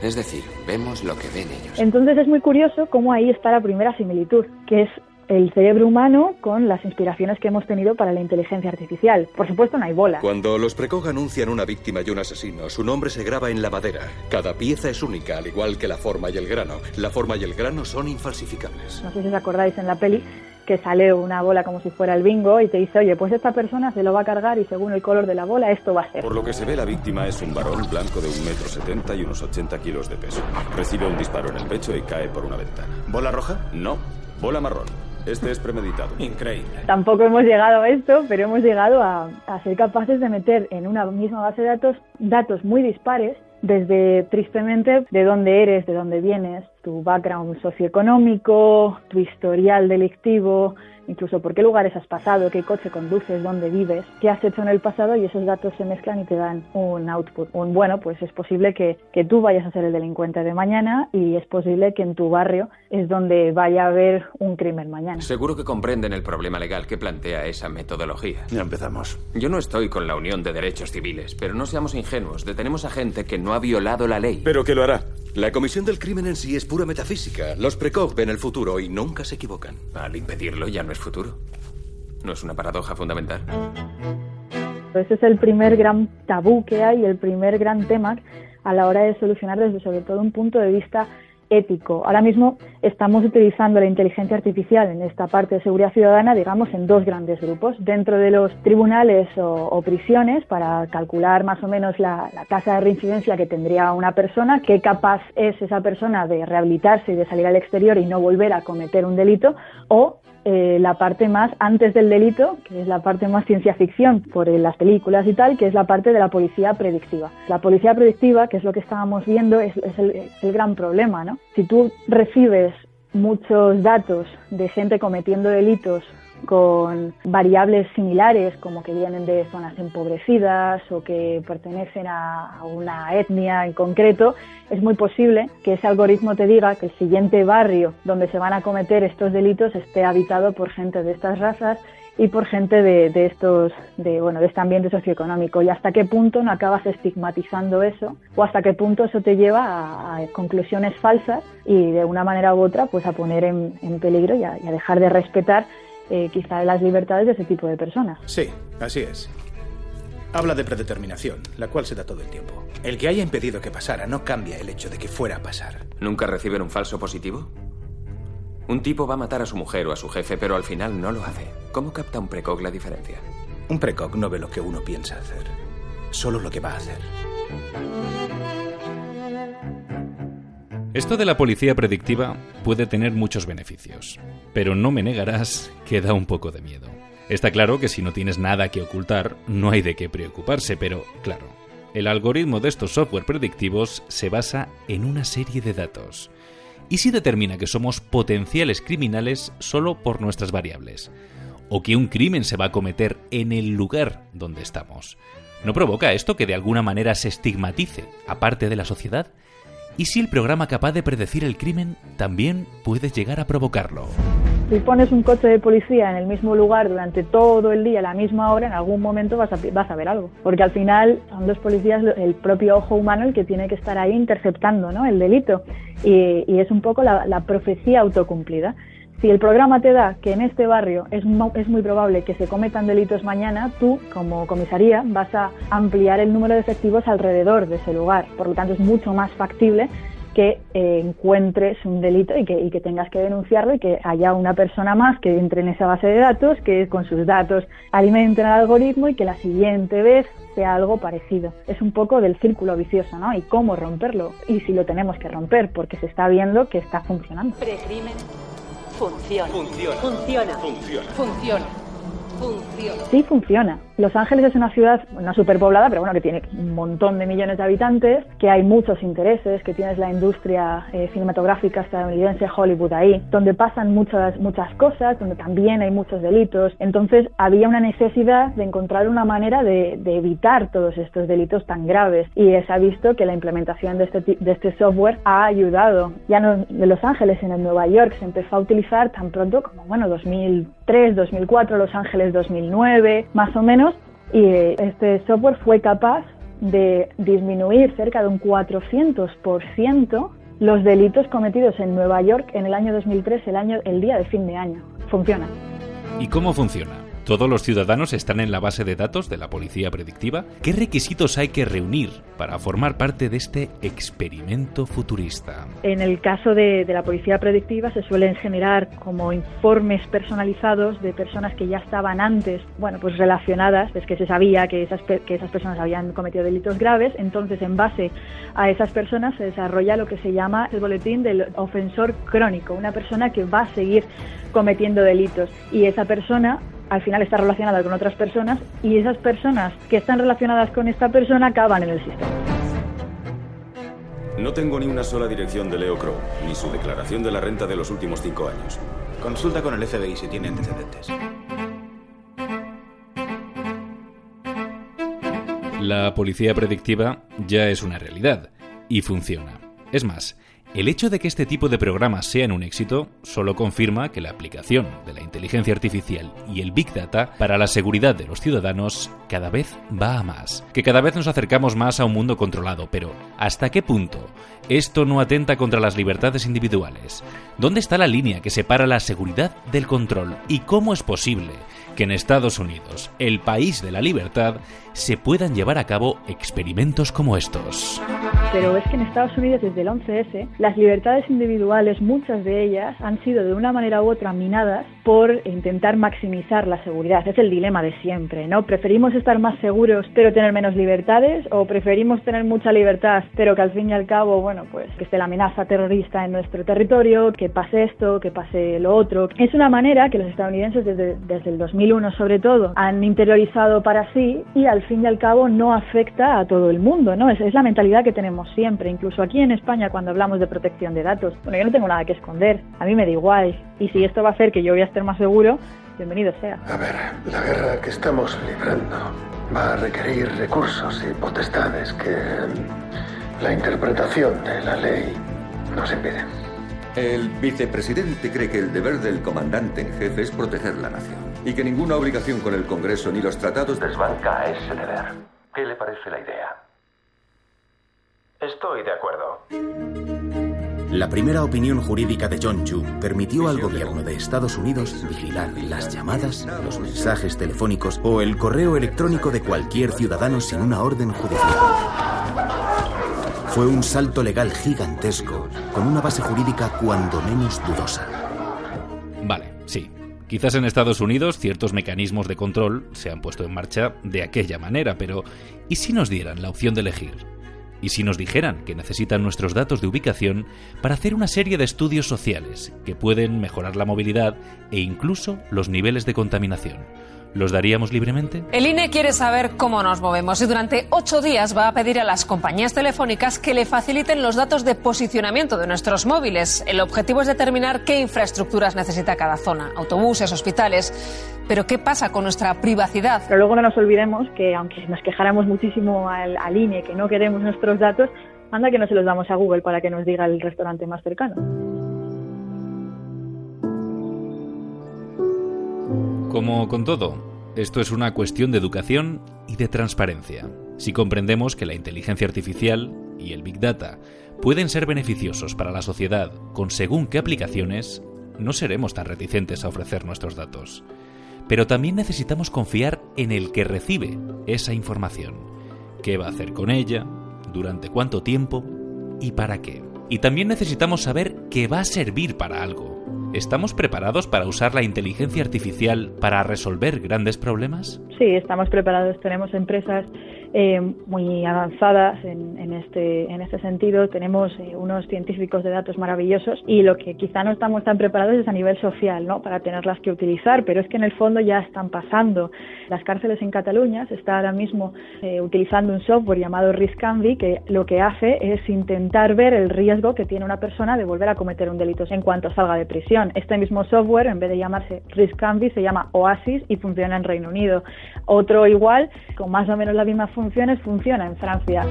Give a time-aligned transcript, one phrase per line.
[0.00, 1.78] Es decir, vemos lo que ven ellos.
[1.78, 4.90] Entonces es muy curioso cómo ahí está la primera similitud, que es
[5.28, 9.28] el cerebro humano con las inspiraciones que hemos tenido para la inteligencia artificial.
[9.36, 10.20] Por supuesto, no hay bola.
[10.20, 13.70] Cuando los precog anuncian una víctima y un asesino, su nombre se graba en la
[13.70, 14.02] madera.
[14.30, 16.74] Cada pieza es única, al igual que la forma y el grano.
[16.96, 19.02] La forma y el grano son infalsificables.
[19.02, 20.22] No sé si os acordáis en la peli
[20.64, 23.52] que sale una bola como si fuera el bingo y te dice, oye, pues esta
[23.52, 26.02] persona se lo va a cargar y según el color de la bola esto va
[26.02, 26.22] a ser.
[26.22, 29.14] Por lo que se ve, la víctima es un varón blanco de un metro setenta
[29.14, 30.40] y unos 80 kilos de peso.
[30.76, 32.88] Recibe un disparo en el pecho y cae por una ventana.
[33.08, 33.70] ¿Bola roja?
[33.72, 33.98] No,
[34.40, 34.86] bola marrón.
[35.26, 36.10] Este es premeditado.
[36.18, 36.80] Increíble.
[36.86, 40.86] Tampoco hemos llegado a esto, pero hemos llegado a, a ser capaces de meter en
[40.86, 46.20] una misma base de datos datos muy dispares desde tristemente de dónde eres, de dónde
[46.20, 50.74] vienes, tu background socioeconómico, tu historial delictivo,
[51.08, 54.68] incluso por qué lugares has pasado, qué coche conduces, dónde vives, qué has hecho en
[54.68, 57.48] el pasado y esos datos se mezclan y te dan un output.
[57.52, 61.08] Un bueno, pues es posible que, que tú vayas a ser el delincuente de mañana
[61.12, 65.20] y es posible que en tu barrio es donde vaya a haber un crimen mañana.
[65.20, 68.46] Seguro que comprenden el problema legal que plantea esa metodología.
[68.50, 69.18] Ya empezamos.
[69.34, 72.44] Yo no estoy con la Unión de Derechos Civiles, pero no seamos ingenuos.
[72.44, 74.40] Detenemos a gente que no ha violado la ley.
[74.44, 75.02] Pero que lo hará.
[75.34, 77.56] La comisión del crimen en sí es pura metafísica.
[77.56, 79.74] Los precog ven el futuro y nunca se equivocan.
[79.92, 81.30] Al impedirlo ya no es futuro.
[82.24, 83.42] ¿No es una paradoja fundamental?
[84.94, 88.16] Ese es el primer gran tabú que hay, el primer gran tema
[88.62, 91.06] a la hora de solucionar desde sobre todo un punto de vista
[91.50, 92.02] ético.
[92.06, 96.86] Ahora mismo estamos utilizando la inteligencia artificial en esta parte de seguridad ciudadana, digamos, en
[96.86, 97.76] dos grandes grupos.
[97.78, 102.76] Dentro de los tribunales o, o prisiones, para calcular más o menos la, la, tasa
[102.76, 107.26] de reincidencia que tendría una persona, qué capaz es esa persona de rehabilitarse y de
[107.26, 109.54] salir al exterior y no volver a cometer un delito,
[109.88, 114.20] o eh, la parte más antes del delito, que es la parte más ciencia ficción
[114.20, 117.30] por las películas y tal, que es la parte de la policía predictiva.
[117.48, 121.24] La policía predictiva, que es lo que estábamos viendo, es, es el, el gran problema,
[121.24, 121.38] ¿no?
[121.54, 122.74] Si tú recibes
[123.12, 126.04] muchos datos de gente cometiendo delitos
[126.44, 133.66] con variables similares como que vienen de zonas empobrecidas o que pertenecen a, una etnia
[133.66, 134.34] en concreto,
[134.70, 138.52] es muy posible que ese algoritmo te diga que el siguiente barrio donde se van
[138.52, 141.78] a cometer estos delitos esté habitado por gente de estas razas
[142.16, 145.62] y por gente de, de, estos, de, bueno, de este ambiente socioeconómico.
[145.62, 150.16] Y hasta qué punto no acabas estigmatizando eso, o hasta qué punto eso te lleva
[150.16, 154.44] a, conclusiones falsas y de una manera u otra, pues a poner en, peligro y
[154.44, 155.64] a dejar de respetar
[156.10, 158.18] eh, quizá las libertades de ese tipo de personas.
[158.26, 158.48] Sí,
[158.80, 159.28] así es.
[160.32, 162.64] Habla de predeterminación, la cual se da todo el tiempo.
[162.82, 165.86] El que haya impedido que pasara no cambia el hecho de que fuera a pasar.
[166.00, 167.48] ¿Nunca reciben un falso positivo?
[168.66, 171.00] Un tipo va a matar a su mujer o a su jefe, pero al final
[171.00, 171.46] no lo hace.
[171.70, 173.18] ¿Cómo capta un precog la diferencia?
[173.68, 175.44] Un precog no ve lo que uno piensa hacer.
[176.10, 176.98] solo lo que va a hacer.
[180.94, 184.20] Esto de la policía predictiva puede tener muchos beneficios,
[184.52, 186.86] pero no me negarás que da un poco de miedo.
[187.28, 191.04] Está claro que si no tienes nada que ocultar, no hay de qué preocuparse, pero
[191.24, 191.48] claro,
[191.94, 196.30] el algoritmo de estos software predictivos se basa en una serie de datos.
[196.88, 201.10] ¿Y si determina que somos potenciales criminales solo por nuestras variables?
[201.70, 205.18] ¿O que un crimen se va a cometer en el lugar donde estamos?
[205.64, 209.32] ¿No provoca esto que de alguna manera se estigmatice a parte de la sociedad?
[209.96, 214.06] ¿Y si el programa capaz de predecir el crimen también puede llegar a provocarlo?
[214.68, 218.02] Si pones un coche de policía en el mismo lugar durante todo el día, a
[218.02, 220.30] la misma hora, en algún momento vas a, vas a ver algo.
[220.42, 223.96] Porque al final son dos policías, el propio ojo humano, el que tiene que estar
[223.96, 225.06] ahí interceptando ¿no?
[225.06, 225.62] el delito.
[226.02, 228.74] Y, y es un poco la, la profecía autocumplida.
[229.20, 232.46] Si el programa te da que en este barrio es, es, muy probable que se
[232.46, 237.76] cometan delitos mañana, tú, como comisaría, vas a ampliar el número de efectivos alrededor de
[237.76, 238.26] ese lugar.
[238.36, 239.88] Por lo tanto, es mucho más factible
[240.34, 244.34] que eh, encuentres un delito y que, y que, tengas que denunciarlo y que haya
[244.34, 248.44] una persona más que entre en esa base de datos, que con sus datos alimenten
[248.44, 251.54] al algoritmo y que la siguiente vez sea algo parecido.
[251.66, 253.32] Es un poco del círculo vicioso, ¿no?
[253.32, 257.00] Y cómo romperlo y si lo tenemos que romper, porque se está viendo que está
[257.00, 257.56] funcionando.
[257.56, 258.12] Precrimen
[258.98, 259.52] funciona.
[259.52, 260.00] Funciona.
[260.00, 260.58] Funciona.
[260.58, 261.10] Funciona.
[261.14, 261.66] Funciona.
[262.38, 263.04] Funciona.
[263.10, 263.78] Sí, funciona.
[263.96, 267.58] Los Ángeles es una ciudad, una superpoblada, pero bueno, que tiene un montón de millones
[267.58, 273.22] de habitantes, que hay muchos intereses, que tienes la industria eh, cinematográfica estadounidense Hollywood ahí,
[273.30, 276.72] donde pasan muchas, muchas cosas, donde también hay muchos delitos.
[276.80, 282.26] Entonces había una necesidad de encontrar una manera de, evitar todos estos delitos tan graves.
[282.34, 286.12] Y se ha visto que la implementación de este, este software ha ayudado.
[286.26, 289.62] Ya no de Los Ángeles, en el Nueva York se empezó a utilizar tan pronto
[289.62, 293.83] como, bueno, 2003, 2004, Los Ángeles 2009, más o menos
[294.32, 294.44] y
[294.82, 296.24] este software fue capaz
[296.60, 302.92] de disminuir cerca de un 400% los delitos cometidos en Nueva York en el año
[302.92, 304.82] 2003, el, año, el día de fin de año.
[305.10, 305.46] Funciona.
[306.20, 306.92] ¿Y cómo funciona?
[307.24, 310.44] ¿Todos los ciudadanos están en la base de datos de la policía predictiva?
[310.62, 315.66] ¿Qué requisitos hay que reunir para formar parte de este experimento futurista?
[315.82, 321.54] En el caso de, la policía predictiva se suelen generar como informes personalizados de personas
[321.54, 325.50] que ya estaban antes, bueno, pues relacionadas, es que se sabía que esas, que esas
[325.50, 328.10] personas habían cometido delitos graves, entonces en base
[328.54, 332.92] a esas personas se desarrolla lo que se llama el boletín del ofensor crónico, una
[332.92, 334.04] persona que va a seguir
[334.52, 336.60] cometiendo delitos y esa persona
[336.94, 341.08] al final está relacionada con otras personas y esas personas que están relacionadas con esta
[341.08, 342.28] persona acaban en el sistema.
[344.38, 346.14] No tengo ni una sola dirección de Leo Crow,
[346.46, 348.78] ni su declaración de la renta de los últimos cinco años.
[349.22, 351.08] Consulta con el FBI si tiene antecedentes.
[355.80, 358.50] La policía predictiva ya es una realidad
[358.88, 359.58] y funciona.
[359.92, 360.38] Es más,
[360.74, 364.30] el hecho de que este tipo de programas sean un éxito solo confirma que la
[364.30, 369.08] aplicación de la inteligencia artificial y el Big Data para la seguridad de los ciudadanos
[369.28, 372.88] cada vez va a más, que cada vez nos acercamos más a un mundo controlado,
[372.90, 374.18] pero ¿hasta qué punto
[374.68, 377.22] esto no atenta contra las libertades individuales?
[377.56, 380.36] ¿Dónde está la línea que separa la seguridad del control?
[380.48, 381.52] ¿Y cómo es posible
[381.94, 384.56] que en Estados Unidos, el país de la libertad,
[384.92, 388.00] se puedan llevar a cabo experimentos como estos?
[388.52, 392.94] Pero es que en Estados Unidos desde el 11S las libertades individuales, muchas de ellas,
[393.00, 397.26] han sido de una manera u otra minadas por intentar maximizar la seguridad.
[397.26, 398.64] Es el dilema de siempre, ¿no?
[398.64, 403.62] ¿Preferimos estar más seguros pero tener menos libertades o preferimos tener mucha libertad pero que
[403.62, 407.32] al fin y al cabo, bueno, pues que esté la amenaza terrorista en nuestro territorio,
[407.32, 409.28] que pase esto, que pase lo otro?
[409.36, 414.10] Es una manera que los estadounidenses desde, desde el 2001 sobre todo han interiorizado para
[414.12, 417.30] sí y al fin y al cabo no afecta a todo el mundo, ¿no?
[417.30, 420.94] Es, es la mentalidad que tenemos siempre, incluso aquí en España cuando hablamos de protección
[420.94, 421.34] de datos.
[421.44, 423.54] Bueno, yo no tengo nada que esconder, a mí me da igual.
[423.78, 425.58] Y si esto va a hacer que yo voy a estar más seguro,
[425.98, 426.58] bienvenido sea.
[426.68, 426.94] A ver,
[427.30, 428.96] la guerra que estamos librando
[429.54, 432.16] va a requerir recursos y potestades que
[433.42, 435.12] la interpretación de la ley
[435.76, 436.24] nos impide.
[436.96, 441.52] El vicepresidente cree que el deber del comandante en jefe es proteger la nación y
[441.54, 445.14] que ninguna obligación con el Congreso ni los tratados desbanca a ese deber.
[445.54, 446.56] ¿Qué le parece la idea?
[448.40, 449.40] Estoy de acuerdo.
[450.90, 455.92] La primera opinión jurídica de John Chu permitió al gobierno de Estados Unidos vigilar las
[455.92, 461.58] llamadas, los mensajes telefónicos o el correo electrónico de cualquier ciudadano sin una orden judicial.
[463.48, 468.06] Fue un salto legal gigantesco, con una base jurídica cuando menos dudosa.
[469.24, 469.90] Vale, sí.
[470.34, 474.58] Quizás en Estados Unidos ciertos mecanismos de control se han puesto en marcha de aquella
[474.58, 475.22] manera, pero
[475.68, 477.14] ¿y si nos dieran la opción de elegir?
[477.80, 480.44] ¿Y si nos dijeran que necesitan nuestros datos de ubicación
[480.82, 484.36] para hacer una serie de estudios sociales que pueden mejorar la movilidad
[484.72, 486.78] e incluso los niveles de contaminación?
[487.34, 488.44] ¿Los daríamos libremente?
[488.52, 492.04] El INE quiere saber cómo nos movemos y durante ocho días va a pedir a
[492.04, 496.64] las compañías telefónicas que le faciliten los datos de posicionamiento de nuestros móviles.
[496.68, 500.92] El objetivo es determinar qué infraestructuras necesita cada zona, autobuses, hospitales.
[501.48, 503.22] Pero ¿qué pasa con nuestra privacidad?
[503.26, 507.08] Pero luego no nos olvidemos que aunque nos quejáramos muchísimo al, al INE que no
[507.08, 508.10] queremos nuestros datos,
[508.52, 511.02] anda que no se los damos a Google para que nos diga el restaurante más
[511.02, 511.83] cercano.
[516.34, 520.50] Como con todo, esto es una cuestión de educación y de transparencia.
[520.78, 524.00] Si comprendemos que la inteligencia artificial y el Big Data
[524.42, 528.02] pueden ser beneficiosos para la sociedad con según qué aplicaciones,
[528.36, 530.82] no seremos tan reticentes a ofrecer nuestros datos.
[531.46, 535.36] Pero también necesitamos confiar en el que recibe esa información.
[536.02, 537.06] ¿Qué va a hacer con ella?
[537.52, 538.64] ¿Durante cuánto tiempo?
[539.20, 539.84] ¿Y para qué?
[540.10, 542.93] Y también necesitamos saber que va a servir para algo.
[543.34, 548.00] ¿Estamos preparados para usar la inteligencia artificial para resolver grandes problemas?
[548.16, 549.18] Sí, estamos preparados.
[549.18, 550.06] Tenemos empresas
[550.56, 554.08] eh, muy avanzadas en, en, este, en este sentido.
[554.08, 558.36] Tenemos eh, unos científicos de datos maravillosos y lo que quizá no estamos tan preparados
[558.36, 559.42] es a nivel social, ¿no?
[559.42, 562.52] Para tenerlas que utilizar, pero es que en el fondo ya están pasando.
[562.88, 567.62] Las cárceles en Cataluña se está ahora mismo eh, utilizando un software llamado Riscanvi que
[567.66, 571.34] lo que hace es intentar ver el riesgo que tiene una persona de volver a
[571.34, 573.32] cometer un delito en cuanto salga de prisión.
[573.34, 577.48] Este mismo software, en vez de llamarse Riscanvi, se llama Oasis y funciona en Reino
[577.48, 577.82] Unido.
[578.26, 581.86] Otro igual, con más o menos la misma funciones, funciona en Francia